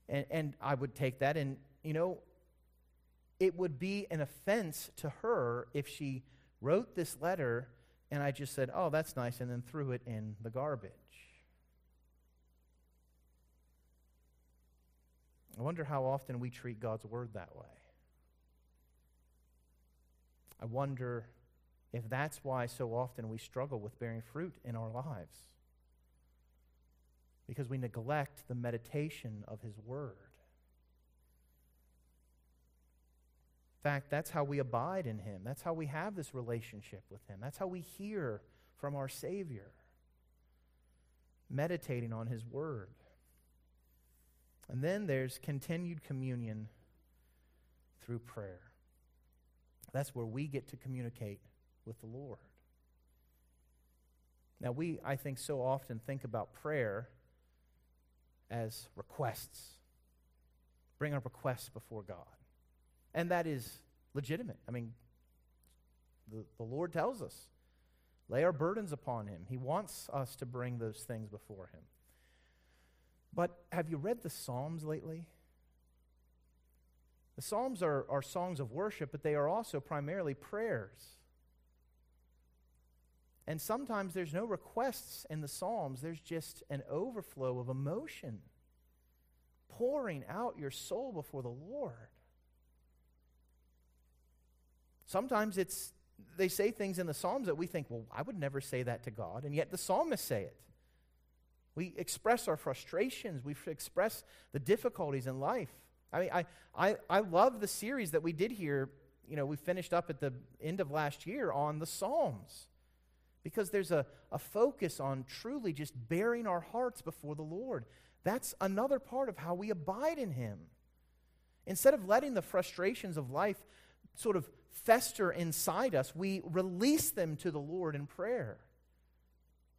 And, 0.10 0.26
and 0.30 0.54
I 0.60 0.76
would 0.76 0.96
take 0.96 1.20
that, 1.20 1.38
and, 1.38 1.56
you 1.84 1.94
know, 1.94 2.18
it 3.40 3.56
would 3.56 3.80
be 3.80 4.08
an 4.12 4.20
offense 4.20 4.92
to 4.98 5.10
her 5.22 5.68
if 5.74 5.88
she 5.88 6.24
wrote 6.62 6.96
this 6.96 7.16
letter 7.22 7.70
and 8.12 8.24
I 8.24 8.32
just 8.32 8.54
said, 8.56 8.72
oh, 8.74 8.90
that's 8.90 9.16
nice, 9.16 9.40
and 9.40 9.50
then 9.50 9.62
threw 9.62 9.92
it 9.92 10.02
in 10.06 10.36
the 10.42 10.50
garbage. 10.50 10.92
I 15.58 15.62
wonder 15.62 15.84
how 15.84 16.06
often 16.06 16.40
we 16.40 16.50
treat 16.50 16.80
God's 16.80 17.06
word 17.06 17.30
that 17.34 17.56
way. 17.56 17.66
I 20.62 20.66
wonder 20.66 21.28
if 21.94 22.10
that's 22.10 22.40
why 22.44 22.66
so 22.66 22.94
often 22.94 23.30
we 23.30 23.38
struggle 23.38 23.80
with 23.80 24.00
bearing 24.00 24.22
fruit 24.22 24.56
in 24.64 24.76
our 24.76 24.90
lives. 24.90 25.38
Because 27.50 27.68
we 27.68 27.80
neglect 27.80 28.48
the 28.48 28.54
meditation 28.54 29.44
of 29.48 29.60
His 29.62 29.74
Word. 29.84 30.18
In 33.80 33.82
fact, 33.82 34.12
that's 34.12 34.30
how 34.30 34.44
we 34.44 34.60
abide 34.60 35.08
in 35.08 35.18
Him. 35.18 35.42
That's 35.44 35.64
how 35.64 35.74
we 35.74 35.88
have 35.88 36.16
this 36.16 36.36
relationship 36.36 37.02
with 37.10 37.26
Him. 37.28 37.40
That's 37.42 37.58
how 37.58 37.66
we 37.66 37.80
hear 37.80 38.42
from 38.78 38.96
our 38.96 39.10
Savior, 39.10 39.72
meditating 41.50 42.14
on 42.14 42.28
His 42.28 42.46
Word. 42.46 42.90
And 44.70 44.84
then 44.84 45.08
there's 45.08 45.40
continued 45.40 46.04
communion 46.04 46.68
through 48.02 48.20
prayer. 48.20 48.62
That's 49.92 50.14
where 50.14 50.28
we 50.28 50.46
get 50.46 50.68
to 50.68 50.78
communicate 50.78 51.40
with 51.84 52.00
the 52.00 52.06
Lord. 52.06 52.38
Now, 54.62 54.72
we, 54.72 55.00
I 55.04 55.16
think, 55.16 55.40
so 55.40 55.64
often 55.64 56.00
think 56.06 56.24
about 56.24 56.54
prayer 56.54 57.10
as 58.50 58.90
requests. 58.96 59.78
Bring 60.98 61.14
our 61.14 61.22
requests 61.22 61.70
before 61.70 62.04
God. 62.04 62.18
And 63.14 63.32
that 63.32 63.48
is 63.48 63.80
legitimate. 64.14 64.58
I 64.68 64.72
mean, 64.72 64.94
the, 66.32 66.44
the 66.58 66.64
Lord 66.64 66.94
tells 66.94 67.22
us 67.22 67.48
lay 68.28 68.44
our 68.44 68.52
burdens 68.54 68.92
upon 68.92 69.28
Him. 69.28 69.46
He 69.48 69.58
wants 69.58 70.10
us 70.14 70.36
to 70.38 70.46
bring 70.46 70.78
those 70.78 71.00
things 71.00 71.30
before 71.30 71.70
Him. 71.74 71.82
But 73.34 73.58
have 73.72 73.90
you 73.90 73.98
read 73.98 74.22
the 74.22 74.30
Psalms 74.30 74.84
lately? 74.84 75.26
The 77.36 77.42
Psalms 77.42 77.82
are, 77.82 78.06
are 78.10 78.22
songs 78.22 78.60
of 78.60 78.72
worship, 78.72 79.12
but 79.12 79.24
they 79.24 79.36
are 79.36 79.48
also 79.48 79.80
primarily 79.80 80.34
prayers. 80.34 81.19
And 83.50 83.60
sometimes 83.60 84.14
there's 84.14 84.32
no 84.32 84.46
requests 84.46 85.26
in 85.28 85.42
the 85.42 85.48
Psalms, 85.48 86.02
there's 86.02 86.20
just 86.20 86.62
an 86.70 86.84
overflow 86.88 87.58
of 87.58 87.68
emotion, 87.68 88.42
pouring 89.70 90.24
out 90.30 90.60
your 90.60 90.70
soul 90.70 91.12
before 91.12 91.42
the 91.42 91.50
Lord. 91.50 91.96
Sometimes 95.08 95.58
it's 95.58 95.94
they 96.38 96.48
say 96.48 96.70
things 96.70 97.00
in 97.00 97.08
the 97.08 97.14
Psalms 97.14 97.48
that 97.48 97.56
we 97.56 97.66
think, 97.66 97.88
well, 97.90 98.06
I 98.12 98.22
would 98.22 98.38
never 98.38 98.62
say 98.62 98.84
that 98.84 99.06
to 99.06 99.12
God, 99.12 99.46
and 99.46 99.56
yet 99.56 99.72
the 99.72 99.80
psalmists 99.80 100.28
say 100.28 100.44
it. 100.44 100.56
We 101.74 101.96
express 101.98 102.48
our 102.48 102.58
frustrations. 102.58 103.44
We 103.44 103.56
express 103.66 104.24
the 104.52 104.60
difficulties 104.60 105.26
in 105.26 105.40
life. 105.40 105.72
I 106.14 106.20
mean, 106.20 106.30
I, 106.32 106.46
I, 106.78 106.98
I 107.10 107.20
love 107.22 107.62
the 107.62 107.68
series 107.68 108.12
that 108.12 108.22
we 108.22 108.32
did 108.32 108.52
here. 108.52 108.92
You 109.28 109.38
know, 109.38 109.48
we 109.48 109.56
finished 109.56 109.92
up 109.92 110.12
at 110.12 110.20
the 110.20 110.34
end 110.62 110.82
of 110.82 110.92
last 110.92 111.26
year 111.26 111.52
on 111.52 111.80
the 111.80 111.88
Psalms 111.88 112.68
because 113.44 113.70
there's 113.70 113.92
a, 113.92 114.06
a 114.32 114.40
focus 114.40 115.00
on 115.00 115.26
truly 115.28 115.74
just 115.74 115.94
baring 116.10 116.48
our 116.48 116.60
hearts 116.60 117.02
before 117.02 117.36
the 117.36 117.42
Lord. 117.42 117.86
That's 118.24 118.54
another 118.60 119.00
part 119.00 119.30
of 119.30 119.38
how 119.38 119.54
we 119.54 119.70
abide 119.70 120.18
in 120.18 120.32
Him. 120.32 120.60
Instead 121.66 121.94
of 121.94 122.08
letting 122.08 122.34
the 122.34 122.42
frustrations 122.42 123.18
of 123.18 123.32
life 123.32 123.58
sort 124.16 124.36
of 124.36 124.50
fester 124.72 125.32
inside 125.32 125.96
us, 125.96 126.16
we 126.16 126.42
release 126.44 127.12
them 127.12 127.36
to 127.38 127.52
the 127.52 127.60
Lord 127.60 127.96
in 127.96 128.08
prayer. 128.08 128.58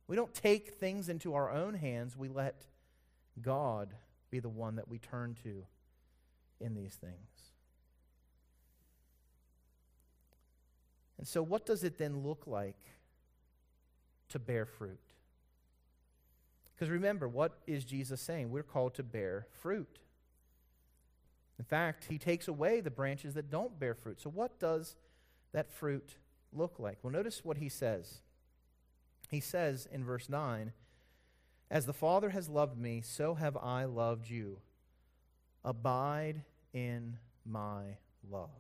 We 0.07 0.17
don't 0.17 0.35
take 0.35 0.75
things 0.75 1.09
into 1.09 1.35
our 1.35 1.51
own 1.51 1.75
hands, 1.75 2.17
we 2.17 2.29
let 2.29 2.67
God 3.41 3.95
be 4.31 4.41
the 4.41 4.49
one 4.49 4.77
that 4.77 4.89
we 4.89 4.99
turn 4.99 5.37
to 5.45 5.65
in 6.61 6.75
these 6.75 6.95
things. 6.95 7.15
And 11.19 11.29
so, 11.29 11.43
what 11.43 11.67
does 11.67 11.85
it 11.85 11.99
then 11.99 12.23
look 12.23 12.47
like 12.47 12.79
to 14.31 14.39
bear 14.39 14.67
fruit? 14.67 15.01
Because 16.75 16.91
remember, 16.91 17.29
what 17.29 17.59
is 17.67 17.85
Jesus 17.85 18.21
saying? 18.21 18.51
We're 18.51 18.63
called 18.63 18.95
to 18.95 19.03
bear 19.03 19.47
fruit. 19.61 19.99
In 21.59 21.65
fact, 21.65 22.07
he 22.09 22.17
takes 22.17 22.49
away 22.49 22.81
the 22.81 22.91
branches 22.91 23.35
that 23.35 23.51
don't 23.51 23.79
bear 23.79 23.95
fruit. 23.95 24.21
So, 24.21 24.31
what 24.31 24.59
does 24.59 24.97
that 25.53 25.71
fruit 25.71 26.17
look 26.55 26.79
like? 26.79 26.99
Well, 27.03 27.13
notice 27.13 27.45
what 27.45 27.59
he 27.59 27.69
says 27.69 28.23
he 29.31 29.41
says 29.41 29.87
in 29.91 30.05
verse 30.05 30.29
9, 30.29 30.73
As 31.71 31.87
the 31.87 31.93
Father 31.93 32.31
has 32.31 32.49
loved 32.49 32.77
me, 32.77 33.01
so 33.01 33.35
have 33.35 33.57
I 33.57 33.85
loved 33.85 34.29
you. 34.29 34.59
Abide 35.65 36.43
in 36.73 37.19
my 37.45 37.99
love. 38.29 38.51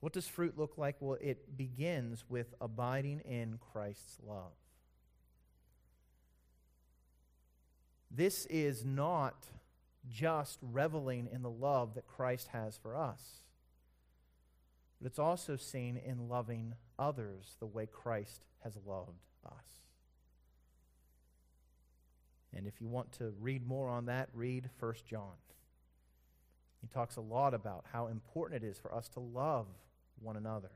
What 0.00 0.12
does 0.12 0.28
fruit 0.28 0.56
look 0.56 0.78
like? 0.78 0.96
Well, 1.00 1.18
it 1.20 1.56
begins 1.56 2.24
with 2.28 2.54
abiding 2.60 3.20
in 3.20 3.58
Christ's 3.72 4.18
love. 4.24 4.52
This 8.10 8.46
is 8.46 8.84
not 8.84 9.46
just 10.08 10.58
reveling 10.62 11.28
in 11.30 11.42
the 11.42 11.50
love 11.50 11.94
that 11.94 12.06
Christ 12.06 12.48
has 12.52 12.76
for 12.76 12.96
us, 12.96 13.42
but 15.00 15.06
it's 15.06 15.18
also 15.18 15.56
seen 15.56 15.96
in 15.96 16.28
loving 16.28 16.74
others 16.98 17.56
the 17.60 17.66
way 17.66 17.86
Christ 17.86 18.44
has 18.64 18.78
loved 18.86 19.20
us. 19.44 19.52
And 22.56 22.66
if 22.66 22.80
you 22.80 22.88
want 22.88 23.12
to 23.12 23.34
read 23.40 23.66
more 23.66 23.88
on 23.88 24.06
that, 24.06 24.30
read 24.32 24.70
1 24.80 24.94
John. 25.08 25.36
He 26.80 26.86
talks 26.86 27.16
a 27.16 27.20
lot 27.20 27.52
about 27.52 27.84
how 27.92 28.06
important 28.06 28.62
it 28.62 28.66
is 28.66 28.78
for 28.78 28.94
us 28.94 29.08
to 29.10 29.20
love 29.20 29.66
one 30.22 30.36
another. 30.36 30.70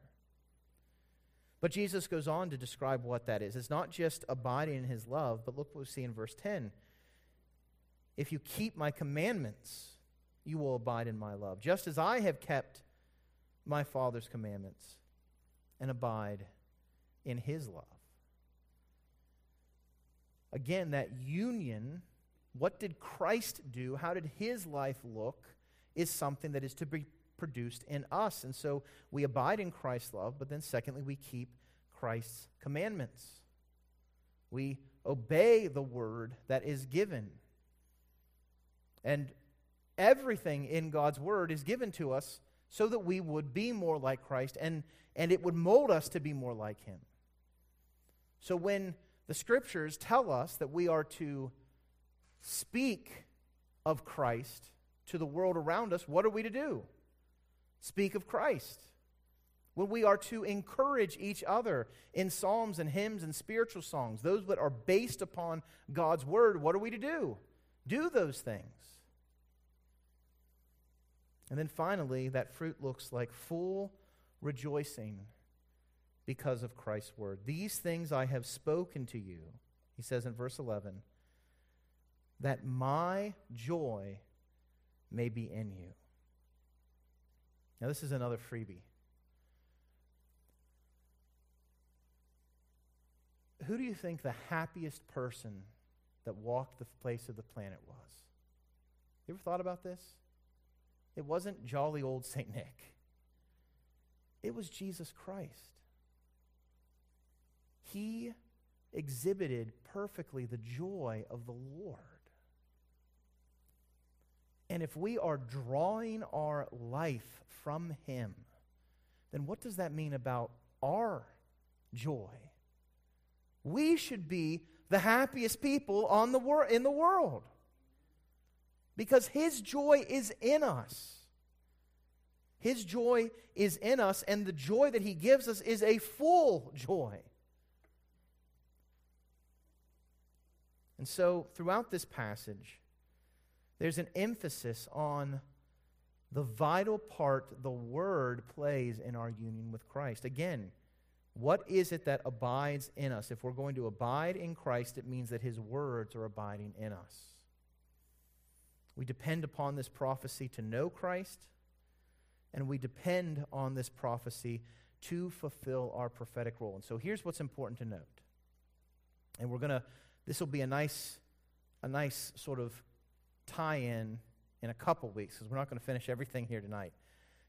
But 1.60 1.70
Jesus 1.70 2.08
goes 2.08 2.26
on 2.26 2.50
to 2.50 2.56
describe 2.56 3.04
what 3.04 3.26
that 3.26 3.40
is. 3.40 3.54
It's 3.54 3.70
not 3.70 3.90
just 3.90 4.24
abiding 4.28 4.74
in 4.74 4.84
his 4.84 5.06
love, 5.06 5.42
but 5.44 5.56
look 5.56 5.74
what 5.74 5.80
we 5.80 5.86
see 5.86 6.02
in 6.02 6.12
verse 6.12 6.34
10. 6.34 6.72
If 8.16 8.32
you 8.32 8.40
keep 8.40 8.76
my 8.76 8.90
commandments, 8.90 9.92
you 10.44 10.58
will 10.58 10.74
abide 10.74 11.06
in 11.06 11.16
my 11.16 11.34
love, 11.34 11.60
just 11.60 11.86
as 11.86 11.98
I 11.98 12.20
have 12.20 12.40
kept 12.40 12.82
my 13.64 13.84
Father's 13.84 14.26
commandments 14.26 14.96
and 15.80 15.90
abide 15.90 16.46
in 17.24 17.38
his 17.38 17.68
love. 17.68 17.84
Again, 20.52 20.90
that 20.90 21.10
union, 21.24 22.02
what 22.58 22.78
did 22.78 22.98
Christ 22.98 23.60
do? 23.70 23.96
How 23.96 24.14
did 24.14 24.30
his 24.38 24.66
life 24.66 24.98
look? 25.04 25.44
Is 25.94 26.10
something 26.10 26.52
that 26.52 26.64
is 26.64 26.74
to 26.74 26.86
be 26.86 27.06
produced 27.42 27.82
in 27.88 28.06
us. 28.12 28.44
And 28.44 28.54
so 28.54 28.84
we 29.10 29.24
abide 29.24 29.58
in 29.58 29.72
Christ's 29.72 30.14
love, 30.14 30.34
but 30.38 30.48
then 30.48 30.60
secondly, 30.60 31.02
we 31.02 31.16
keep 31.16 31.48
Christ's 31.92 32.46
commandments. 32.60 33.40
We 34.52 34.78
obey 35.04 35.66
the 35.66 35.82
word 35.82 36.36
that 36.46 36.64
is 36.64 36.86
given. 36.86 37.30
And 39.02 39.32
everything 39.98 40.66
in 40.66 40.90
God's 40.90 41.18
word 41.18 41.50
is 41.50 41.64
given 41.64 41.90
to 41.92 42.12
us 42.12 42.38
so 42.68 42.86
that 42.86 43.00
we 43.00 43.18
would 43.18 43.52
be 43.52 43.72
more 43.72 43.98
like 43.98 44.24
Christ 44.24 44.56
and, 44.60 44.84
and 45.16 45.32
it 45.32 45.42
would 45.42 45.56
mold 45.56 45.90
us 45.90 46.08
to 46.10 46.20
be 46.20 46.32
more 46.32 46.54
like 46.54 46.78
Him. 46.84 47.00
So 48.38 48.54
when 48.54 48.94
the 49.26 49.34
scriptures 49.34 49.96
tell 49.96 50.30
us 50.30 50.54
that 50.58 50.70
we 50.70 50.86
are 50.86 51.02
to 51.18 51.50
speak 52.40 53.24
of 53.84 54.04
Christ 54.04 54.70
to 55.06 55.18
the 55.18 55.26
world 55.26 55.56
around 55.56 55.92
us, 55.92 56.06
what 56.06 56.24
are 56.24 56.30
we 56.30 56.44
to 56.44 56.50
do? 56.50 56.84
Speak 57.82 58.14
of 58.14 58.28
Christ. 58.28 58.80
When 59.74 59.88
we 59.88 60.04
are 60.04 60.16
to 60.18 60.44
encourage 60.44 61.16
each 61.18 61.42
other 61.44 61.88
in 62.14 62.30
psalms 62.30 62.78
and 62.78 62.88
hymns 62.88 63.24
and 63.24 63.34
spiritual 63.34 63.82
songs, 63.82 64.22
those 64.22 64.46
that 64.46 64.58
are 64.58 64.70
based 64.70 65.20
upon 65.20 65.62
God's 65.92 66.24
word, 66.24 66.62
what 66.62 66.76
are 66.76 66.78
we 66.78 66.90
to 66.90 66.98
do? 66.98 67.36
Do 67.86 68.08
those 68.08 68.40
things. 68.40 69.00
And 71.50 71.58
then 71.58 71.66
finally, 71.68 72.28
that 72.28 72.54
fruit 72.54 72.76
looks 72.80 73.12
like 73.12 73.32
full 73.32 73.92
rejoicing 74.40 75.18
because 76.24 76.62
of 76.62 76.76
Christ's 76.76 77.18
word. 77.18 77.40
These 77.44 77.78
things 77.78 78.12
I 78.12 78.26
have 78.26 78.46
spoken 78.46 79.06
to 79.06 79.18
you, 79.18 79.40
he 79.96 80.02
says 80.02 80.24
in 80.24 80.34
verse 80.34 80.60
11, 80.60 81.02
that 82.38 82.64
my 82.64 83.34
joy 83.52 84.18
may 85.10 85.28
be 85.28 85.50
in 85.52 85.72
you. 85.72 85.94
Now, 87.82 87.88
this 87.88 88.04
is 88.04 88.12
another 88.12 88.38
freebie. 88.38 88.82
Who 93.66 93.76
do 93.76 93.82
you 93.82 93.92
think 93.92 94.22
the 94.22 94.34
happiest 94.48 95.04
person 95.08 95.64
that 96.24 96.36
walked 96.36 96.78
the 96.78 96.86
face 97.02 97.28
of 97.28 97.34
the 97.34 97.42
planet 97.42 97.80
was? 97.88 97.96
You 99.26 99.34
ever 99.34 99.42
thought 99.42 99.60
about 99.60 99.82
this? 99.82 100.00
It 101.16 101.24
wasn't 101.24 101.66
jolly 101.66 102.02
old 102.02 102.24
St. 102.24 102.54
Nick, 102.54 102.94
it 104.44 104.54
was 104.54 104.70
Jesus 104.70 105.12
Christ. 105.12 105.74
He 107.82 108.32
exhibited 108.92 109.72
perfectly 109.92 110.46
the 110.46 110.56
joy 110.56 111.24
of 111.28 111.46
the 111.46 111.52
Lord. 111.52 111.98
And 114.72 114.82
if 114.82 114.96
we 114.96 115.18
are 115.18 115.36
drawing 115.36 116.22
our 116.32 116.66
life 116.72 117.42
from 117.62 117.94
Him, 118.06 118.34
then 119.30 119.44
what 119.44 119.60
does 119.60 119.76
that 119.76 119.92
mean 119.92 120.14
about 120.14 120.50
our 120.82 121.26
joy? 121.92 122.30
We 123.64 123.98
should 123.98 124.28
be 124.28 124.62
the 124.88 125.00
happiest 125.00 125.60
people 125.60 126.06
on 126.06 126.32
the 126.32 126.38
wor- 126.38 126.64
in 126.64 126.84
the 126.84 126.90
world 126.90 127.42
because 128.96 129.26
His 129.26 129.60
joy 129.60 130.06
is 130.08 130.32
in 130.40 130.62
us. 130.62 131.16
His 132.58 132.82
joy 132.82 133.30
is 133.54 133.76
in 133.76 134.00
us, 134.00 134.22
and 134.22 134.46
the 134.46 134.54
joy 134.54 134.90
that 134.92 135.02
He 135.02 135.12
gives 135.12 135.48
us 135.48 135.60
is 135.60 135.82
a 135.82 135.98
full 135.98 136.72
joy. 136.74 137.18
And 140.96 141.06
so, 141.06 141.48
throughout 141.52 141.90
this 141.90 142.06
passage, 142.06 142.78
there's 143.82 143.98
an 143.98 144.06
emphasis 144.14 144.86
on 144.92 145.40
the 146.30 146.44
vital 146.44 146.98
part 146.98 147.48
the 147.64 147.70
Word 147.70 148.46
plays 148.54 149.00
in 149.00 149.16
our 149.16 149.28
union 149.28 149.72
with 149.72 149.88
Christ. 149.88 150.24
Again, 150.24 150.70
what 151.34 151.68
is 151.68 151.90
it 151.90 152.04
that 152.04 152.20
abides 152.24 152.92
in 152.96 153.10
us? 153.10 153.32
If 153.32 153.42
we're 153.42 153.50
going 153.50 153.74
to 153.74 153.88
abide 153.88 154.36
in 154.36 154.54
Christ, 154.54 154.98
it 154.98 155.06
means 155.08 155.30
that 155.30 155.42
His 155.42 155.58
words 155.58 156.14
are 156.14 156.24
abiding 156.24 156.74
in 156.78 156.92
us. 156.92 157.22
We 158.94 159.04
depend 159.04 159.42
upon 159.42 159.74
this 159.74 159.88
prophecy 159.88 160.46
to 160.50 160.62
know 160.62 160.88
Christ, 160.88 161.40
and 162.54 162.68
we 162.68 162.78
depend 162.78 163.44
on 163.52 163.74
this 163.74 163.88
prophecy 163.88 164.60
to 165.08 165.28
fulfill 165.30 165.92
our 165.96 166.08
prophetic 166.08 166.54
role. 166.60 166.76
And 166.76 166.84
so 166.84 166.98
here's 166.98 167.24
what's 167.24 167.40
important 167.40 167.80
to 167.80 167.84
note. 167.84 168.20
And 169.40 169.50
we're 169.50 169.58
going 169.58 169.70
to 169.70 169.82
this 170.24 170.38
will 170.38 170.46
be 170.46 170.60
a 170.60 170.68
nice, 170.68 171.18
a 171.82 171.88
nice 171.88 172.32
sort 172.36 172.60
of 172.60 172.80
tie 173.46 173.76
in 173.76 174.18
in 174.62 174.70
a 174.70 174.74
couple 174.74 175.10
weeks, 175.10 175.34
because 175.34 175.50
we're 175.50 175.58
not 175.58 175.68
going 175.68 175.78
to 175.78 175.84
finish 175.84 176.08
everything 176.08 176.46
here 176.46 176.60
tonight. 176.60 176.92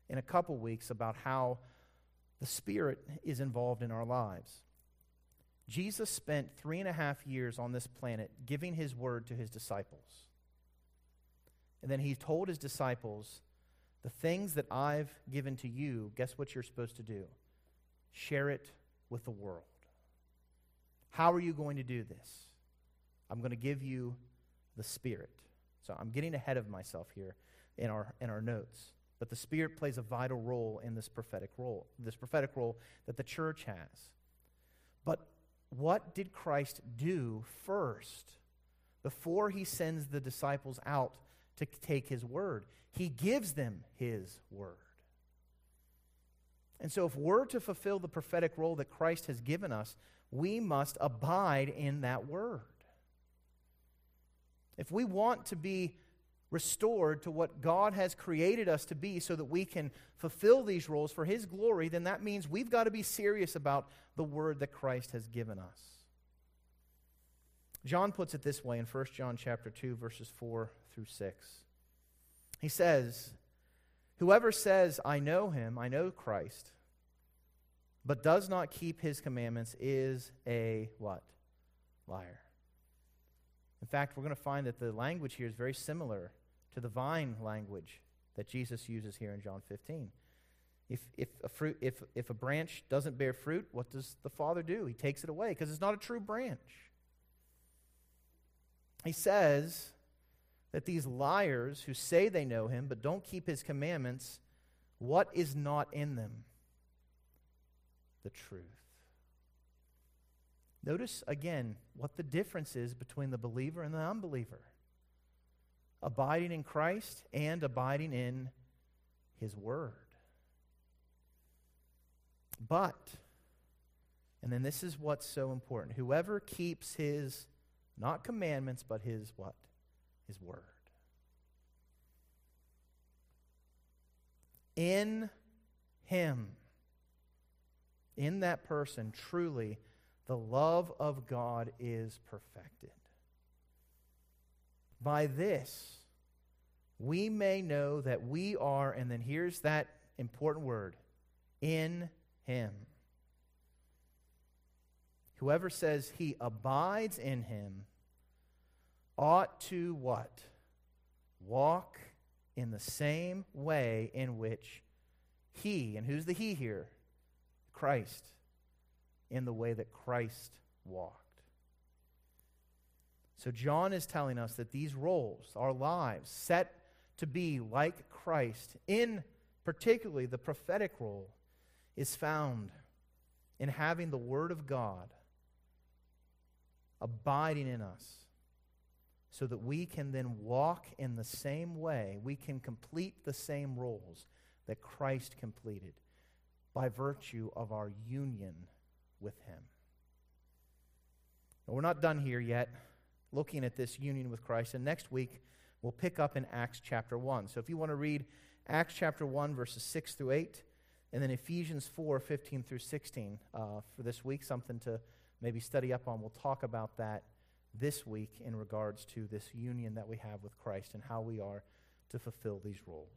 In 0.09 0.17
a 0.17 0.21
couple 0.21 0.57
weeks, 0.57 0.89
about 0.89 1.15
how 1.23 1.59
the 2.39 2.45
Spirit 2.45 2.99
is 3.23 3.39
involved 3.39 3.81
in 3.81 3.91
our 3.91 4.05
lives. 4.05 4.61
Jesus 5.69 6.09
spent 6.09 6.49
three 6.57 6.79
and 6.79 6.89
a 6.89 6.93
half 6.93 7.25
years 7.25 7.57
on 7.57 7.71
this 7.71 7.87
planet 7.87 8.31
giving 8.45 8.73
his 8.73 8.93
word 8.93 9.27
to 9.27 9.33
his 9.33 9.49
disciples. 9.49 10.27
And 11.81 11.89
then 11.89 11.99
he 11.99 12.15
told 12.15 12.47
his 12.47 12.57
disciples, 12.57 13.41
The 14.03 14.09
things 14.09 14.55
that 14.55 14.65
I've 14.69 15.13
given 15.31 15.55
to 15.57 15.67
you, 15.67 16.11
guess 16.15 16.37
what 16.37 16.53
you're 16.53 16.63
supposed 16.63 16.97
to 16.97 17.03
do? 17.03 17.23
Share 18.11 18.49
it 18.49 18.71
with 19.09 19.23
the 19.23 19.31
world. 19.31 19.63
How 21.11 21.31
are 21.31 21.39
you 21.39 21.53
going 21.53 21.77
to 21.77 21.83
do 21.83 22.03
this? 22.03 22.47
I'm 23.29 23.39
going 23.39 23.51
to 23.51 23.55
give 23.55 23.83
you 23.83 24.15
the 24.75 24.83
Spirit. 24.83 25.29
So 25.85 25.95
I'm 25.99 26.09
getting 26.09 26.33
ahead 26.33 26.57
of 26.57 26.69
myself 26.69 27.07
here 27.13 27.35
in 27.77 27.89
our, 27.89 28.13
in 28.21 28.29
our 28.29 28.41
notes. 28.41 28.91
But 29.19 29.29
the 29.29 29.35
Spirit 29.35 29.77
plays 29.77 29.97
a 29.97 30.01
vital 30.01 30.39
role 30.39 30.81
in 30.83 30.95
this 30.95 31.07
prophetic 31.07 31.51
role, 31.57 31.87
this 31.99 32.15
prophetic 32.15 32.51
role 32.55 32.77
that 33.05 33.17
the 33.17 33.23
church 33.23 33.63
has. 33.65 34.09
But 35.05 35.27
what 35.69 36.13
did 36.13 36.31
Christ 36.31 36.81
do 36.97 37.43
first 37.65 38.33
before 39.01 39.49
he 39.49 39.63
sends 39.63 40.07
the 40.07 40.19
disciples 40.19 40.79
out 40.85 41.13
to 41.57 41.65
take 41.65 42.09
his 42.09 42.25
word? 42.25 42.65
He 42.91 43.09
gives 43.09 43.53
them 43.53 43.83
his 43.95 44.39
word. 44.51 44.75
And 46.79 46.91
so, 46.91 47.05
if 47.05 47.15
we're 47.15 47.45
to 47.45 47.61
fulfill 47.61 47.99
the 47.99 48.09
prophetic 48.09 48.53
role 48.57 48.75
that 48.75 48.89
Christ 48.89 49.27
has 49.27 49.39
given 49.39 49.71
us, 49.71 49.95
we 50.31 50.59
must 50.59 50.97
abide 50.99 51.69
in 51.69 52.01
that 52.01 52.27
word. 52.27 52.72
If 54.77 54.91
we 54.91 55.03
want 55.03 55.45
to 55.47 55.55
be 55.55 55.95
restored 56.51 57.23
to 57.23 57.31
what 57.31 57.61
God 57.61 57.93
has 57.95 58.13
created 58.13 58.69
us 58.69 58.85
to 58.85 58.95
be 58.95 59.19
so 59.19 59.35
that 59.35 59.45
we 59.45 59.65
can 59.65 59.91
fulfill 60.17 60.63
these 60.63 60.87
roles 60.87 61.11
for 61.11 61.25
His 61.25 61.45
glory, 61.45 61.89
then 61.89 62.03
that 62.03 62.23
means 62.23 62.47
we've 62.47 62.69
got 62.69 62.83
to 62.83 62.91
be 62.91 63.03
serious 63.03 63.55
about 63.55 63.89
the 64.15 64.23
word 64.23 64.59
that 64.59 64.71
Christ 64.71 65.11
has 65.11 65.27
given 65.27 65.57
us. 65.57 65.93
John 67.85 68.11
puts 68.11 68.33
it 68.33 68.43
this 68.43 68.63
way 68.63 68.77
in 68.77 68.85
1 68.85 69.05
John 69.13 69.35
chapter 69.35 69.69
2 69.69 69.95
verses 69.95 70.29
4 70.37 70.71
through 70.93 71.05
6. 71.05 71.47
He 72.59 72.69
says, 72.69 73.33
"Whoever 74.19 74.51
says 74.51 75.01
I 75.03 75.19
know 75.19 75.49
him, 75.49 75.77
I 75.77 75.89
know 75.89 76.11
Christ, 76.11 76.71
but 78.05 78.23
does 78.23 78.47
not 78.47 78.71
keep 78.71 79.01
his 79.01 79.19
commandments 79.19 79.75
is 79.79 80.31
a 80.47 80.91
what? 80.97 81.23
Liar." 82.07 82.42
In 83.83 83.87
fact, 83.87 84.15
we're 84.15 84.23
going 84.23 84.33
to 84.33 84.41
find 84.41 84.65
that 84.65 84.79
the 84.79 84.93
language 84.93 85.33
here 85.33 85.45
is 85.45 85.53
very 85.53 85.73
similar 85.73 86.31
to 86.73 86.79
the 86.79 86.87
vine 86.87 87.35
language 87.43 87.99
that 88.37 88.47
Jesus 88.47 88.87
uses 88.87 89.17
here 89.17 89.33
in 89.33 89.41
John 89.41 89.61
15. 89.67 90.07
If, 90.89 91.01
if, 91.17 91.27
a 91.43 91.49
fruit, 91.49 91.75
if, 91.81 92.01
if 92.15 92.29
a 92.29 92.33
branch 92.33 92.85
doesn't 92.89 93.17
bear 93.17 93.33
fruit, 93.33 93.67
what 93.73 93.91
does 93.91 94.15
the 94.23 94.29
Father 94.29 94.63
do? 94.63 94.85
He 94.85 94.93
takes 94.93 95.25
it 95.25 95.29
away 95.29 95.49
because 95.49 95.69
it's 95.69 95.81
not 95.81 95.93
a 95.93 95.97
true 95.97 96.21
branch. 96.21 96.61
He 99.03 99.11
says 99.11 99.89
that 100.71 100.85
these 100.85 101.05
liars 101.05 101.81
who 101.81 101.93
say 101.93 102.29
they 102.29 102.45
know 102.45 102.67
him 102.67 102.85
but 102.87 103.01
don't 103.01 103.21
keep 103.21 103.47
his 103.47 103.63
commandments, 103.63 104.39
what 104.99 105.27
is 105.33 105.57
not 105.57 105.89
in 105.91 106.15
them? 106.15 106.45
The 108.23 108.29
truth. 108.29 108.82
Notice 110.83 111.23
again 111.27 111.75
what 111.95 112.17
the 112.17 112.23
difference 112.23 112.75
is 112.75 112.93
between 112.93 113.29
the 113.29 113.37
believer 113.37 113.83
and 113.83 113.93
the 113.93 113.99
unbeliever 113.99 114.59
abiding 116.03 116.51
in 116.51 116.63
Christ 116.63 117.23
and 117.33 117.63
abiding 117.63 118.13
in 118.13 118.49
His 119.39 119.55
Word. 119.55 119.93
But, 122.67 123.15
and 124.41 124.51
then 124.51 124.61
this 124.61 124.83
is 124.83 124.99
what's 124.99 125.25
so 125.25 125.51
important 125.51 125.95
whoever 125.95 126.39
keeps 126.39 126.95
His, 126.95 127.47
not 127.97 128.23
commandments, 128.23 128.83
but 128.87 129.01
His 129.01 129.31
what? 129.35 129.55
His 130.27 130.41
Word. 130.41 130.59
In 134.75 135.29
Him, 136.05 136.49
in 138.17 138.41
that 138.41 138.65
person, 138.65 139.13
truly 139.15 139.77
the 140.27 140.37
love 140.37 140.91
of 140.99 141.27
God 141.27 141.71
is 141.79 142.19
perfected. 142.29 142.91
By 145.01 145.27
this, 145.27 145.97
we 146.99 147.29
may 147.29 147.61
know 147.61 148.01
that 148.01 148.25
we 148.25 148.55
are, 148.55 148.91
and 148.91 149.11
then 149.11 149.19
here's 149.19 149.59
that 149.59 149.87
important 150.17 150.65
word, 150.65 150.95
in 151.61 152.09
Him. 152.45 152.71
Whoever 155.35 155.69
says 155.69 156.13
he 156.17 156.37
abides 156.39 157.17
in 157.17 157.43
Him 157.43 157.83
ought 159.17 159.59
to 159.61 159.93
what? 159.95 160.39
Walk 161.45 161.99
in 162.55 162.71
the 162.71 162.79
same 162.79 163.43
way 163.53 164.09
in 164.13 164.37
which 164.37 164.83
He, 165.51 165.97
and 165.97 166.07
who's 166.07 166.23
the 166.23 166.33
He 166.33 166.53
here? 166.53 166.87
Christ 167.73 168.23
in 169.33 169.45
the 169.45 169.51
way 169.51 169.73
that 169.73 169.91
Christ 169.91 170.51
walked. 170.85 171.19
So, 173.35 173.51
John 173.51 173.91
is 173.91 174.05
telling 174.05 174.37
us 174.37 174.53
that 174.53 174.71
these 174.71 174.93
roles, 174.93 175.47
our 175.55 175.73
lives, 175.73 176.29
set 176.29 176.73
to 177.17 177.27
be 177.27 177.59
like 177.59 178.09
Christ, 178.09 178.77
in 178.87 179.23
particularly 179.65 180.27
the 180.27 180.37
prophetic 180.37 180.93
role, 180.99 181.29
is 181.97 182.15
found 182.15 182.69
in 183.59 183.69
having 183.69 184.11
the 184.11 184.17
Word 184.17 184.51
of 184.51 184.67
God 184.67 185.09
abiding 187.01 187.67
in 187.67 187.81
us 187.81 188.23
so 189.29 189.47
that 189.47 189.63
we 189.63 189.87
can 189.87 190.11
then 190.11 190.37
walk 190.39 190.85
in 190.99 191.15
the 191.15 191.23
same 191.23 191.79
way, 191.79 192.17
we 192.23 192.35
can 192.35 192.59
complete 192.59 193.25
the 193.25 193.33
same 193.33 193.75
roles 193.75 194.27
that 194.67 194.79
Christ 194.79 195.35
completed 195.39 195.93
by 196.73 196.87
virtue 196.87 197.49
of 197.55 197.71
our 197.71 197.91
union 198.07 198.53
with 199.23 199.37
Him. 199.47 199.59
We're 201.65 201.81
not 201.81 202.01
done 202.01 202.19
here 202.19 202.39
yet 202.39 202.69
looking 203.31 203.63
at 203.63 203.75
this 203.75 203.99
union 203.99 204.29
with 204.29 204.43
Christ, 204.43 204.73
and 204.73 204.83
next 204.83 205.11
week 205.11 205.41
we'll 205.81 205.91
pick 205.91 206.19
up 206.19 206.37
in 206.37 206.45
Acts 206.51 206.81
chapter 206.83 207.17
1. 207.17 207.47
So 207.47 207.59
if 207.59 207.69
you 207.69 207.77
want 207.77 207.89
to 207.89 207.95
read 207.95 208.25
Acts 208.67 208.93
chapter 208.93 209.25
1, 209.25 209.55
verses 209.55 209.81
6 209.83 210.15
through 210.15 210.31
8, 210.31 210.61
and 211.13 211.23
then 211.23 211.31
Ephesians 211.31 211.87
4, 211.87 212.19
15 212.19 212.63
through 212.63 212.79
16 212.79 213.39
uh, 213.53 213.59
for 213.95 214.03
this 214.03 214.23
week, 214.25 214.43
something 214.43 214.79
to 214.81 214.99
maybe 215.41 215.59
study 215.59 215.93
up 215.93 216.07
on. 216.07 216.21
We'll 216.21 216.31
talk 216.31 216.63
about 216.63 216.97
that 216.97 217.23
this 217.73 218.05
week 218.05 218.31
in 218.45 218.55
regards 218.55 219.05
to 219.05 219.27
this 219.31 219.49
union 219.53 219.95
that 219.95 220.07
we 220.07 220.17
have 220.17 220.43
with 220.43 220.57
Christ 220.59 220.91
and 220.93 221.03
how 221.07 221.21
we 221.21 221.39
are 221.39 221.63
to 222.09 222.19
fulfill 222.19 222.61
these 222.63 222.79
roles. 222.85 223.07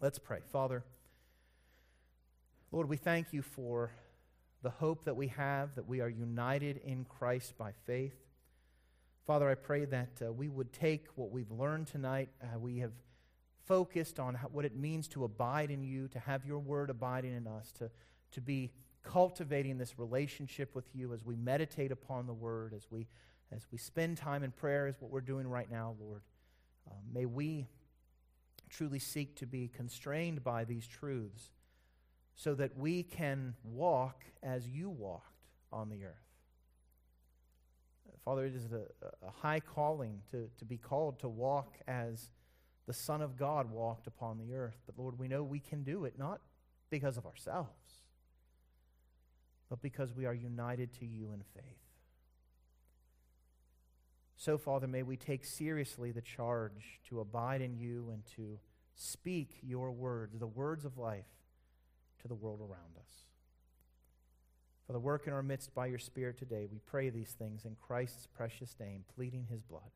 Let's 0.00 0.18
pray. 0.18 0.40
Father, 0.50 0.84
Lord, 2.72 2.88
we 2.88 2.96
thank 2.96 3.32
you 3.32 3.42
for 3.42 3.90
the 4.66 4.70
hope 4.70 5.04
that 5.04 5.14
we 5.14 5.28
have, 5.28 5.76
that 5.76 5.86
we 5.86 6.00
are 6.00 6.08
united 6.08 6.78
in 6.78 7.04
Christ 7.04 7.56
by 7.56 7.70
faith. 7.86 8.16
Father, 9.24 9.48
I 9.48 9.54
pray 9.54 9.84
that 9.84 10.20
uh, 10.20 10.32
we 10.32 10.48
would 10.48 10.72
take 10.72 11.06
what 11.14 11.30
we've 11.30 11.52
learned 11.52 11.86
tonight. 11.86 12.30
Uh, 12.42 12.58
we 12.58 12.78
have 12.78 12.90
focused 13.64 14.18
on 14.18 14.34
how, 14.34 14.48
what 14.48 14.64
it 14.64 14.74
means 14.74 15.06
to 15.06 15.22
abide 15.22 15.70
in 15.70 15.84
you, 15.84 16.08
to 16.08 16.18
have 16.18 16.44
your 16.44 16.58
word 16.58 16.90
abiding 16.90 17.32
in 17.32 17.46
us, 17.46 17.70
to, 17.78 17.88
to 18.32 18.40
be 18.40 18.72
cultivating 19.04 19.78
this 19.78 20.00
relationship 20.00 20.74
with 20.74 20.86
you 20.92 21.12
as 21.12 21.24
we 21.24 21.36
meditate 21.36 21.92
upon 21.92 22.26
the 22.26 22.34
word, 22.34 22.74
as 22.74 22.88
we, 22.90 23.06
as 23.52 23.68
we 23.70 23.78
spend 23.78 24.16
time 24.16 24.42
in 24.42 24.50
prayer, 24.50 24.88
is 24.88 24.96
what 24.98 25.12
we're 25.12 25.20
doing 25.20 25.46
right 25.46 25.70
now, 25.70 25.94
Lord. 26.00 26.22
Uh, 26.90 26.94
may 27.14 27.24
we 27.24 27.68
truly 28.68 28.98
seek 28.98 29.36
to 29.36 29.46
be 29.46 29.68
constrained 29.68 30.42
by 30.42 30.64
these 30.64 30.88
truths 30.88 31.50
so 32.36 32.54
that 32.54 32.76
we 32.78 33.02
can 33.02 33.54
walk 33.64 34.22
as 34.42 34.68
you 34.68 34.88
walked 34.88 35.48
on 35.72 35.88
the 35.88 36.04
earth. 36.04 36.14
Father, 38.24 38.46
it 38.46 38.54
is 38.54 38.72
a, 38.72 38.82
a 39.26 39.30
high 39.30 39.60
calling 39.60 40.20
to, 40.30 40.48
to 40.58 40.64
be 40.64 40.76
called 40.76 41.18
to 41.20 41.28
walk 41.28 41.74
as 41.88 42.30
the 42.86 42.92
Son 42.92 43.22
of 43.22 43.36
God 43.36 43.70
walked 43.70 44.06
upon 44.06 44.38
the 44.38 44.54
earth. 44.54 44.76
But 44.86 44.98
Lord, 44.98 45.18
we 45.18 45.28
know 45.28 45.42
we 45.42 45.60
can 45.60 45.82
do 45.82 46.04
it 46.04 46.18
not 46.18 46.40
because 46.90 47.16
of 47.16 47.26
ourselves 47.26 47.96
but 49.68 49.82
because 49.82 50.12
we 50.12 50.26
are 50.26 50.34
united 50.34 50.92
to 51.00 51.06
you 51.06 51.32
in 51.32 51.42
faith. 51.54 51.78
So, 54.36 54.58
Father, 54.58 54.86
may 54.86 55.02
we 55.02 55.16
take 55.16 55.44
seriously 55.44 56.12
the 56.12 56.20
charge 56.20 57.00
to 57.08 57.20
abide 57.20 57.62
in 57.62 57.76
you 57.76 58.10
and 58.12 58.22
to 58.36 58.58
speak 58.94 59.58
your 59.62 59.90
words, 59.90 60.38
the 60.38 60.46
words 60.46 60.84
of 60.84 60.98
life, 60.98 61.24
to 62.26 62.28
the 62.28 62.34
world 62.34 62.60
around 62.60 62.96
us. 62.98 63.10
For 64.86 64.92
the 64.92 64.98
work 64.98 65.26
in 65.26 65.32
our 65.32 65.42
midst 65.42 65.74
by 65.74 65.86
your 65.86 65.98
Spirit 65.98 66.38
today, 66.38 66.66
we 66.70 66.78
pray 66.86 67.08
these 67.10 67.30
things 67.30 67.64
in 67.64 67.76
Christ's 67.80 68.26
precious 68.26 68.74
name, 68.78 69.04
pleading 69.14 69.46
his 69.50 69.62
blood. 69.62 69.90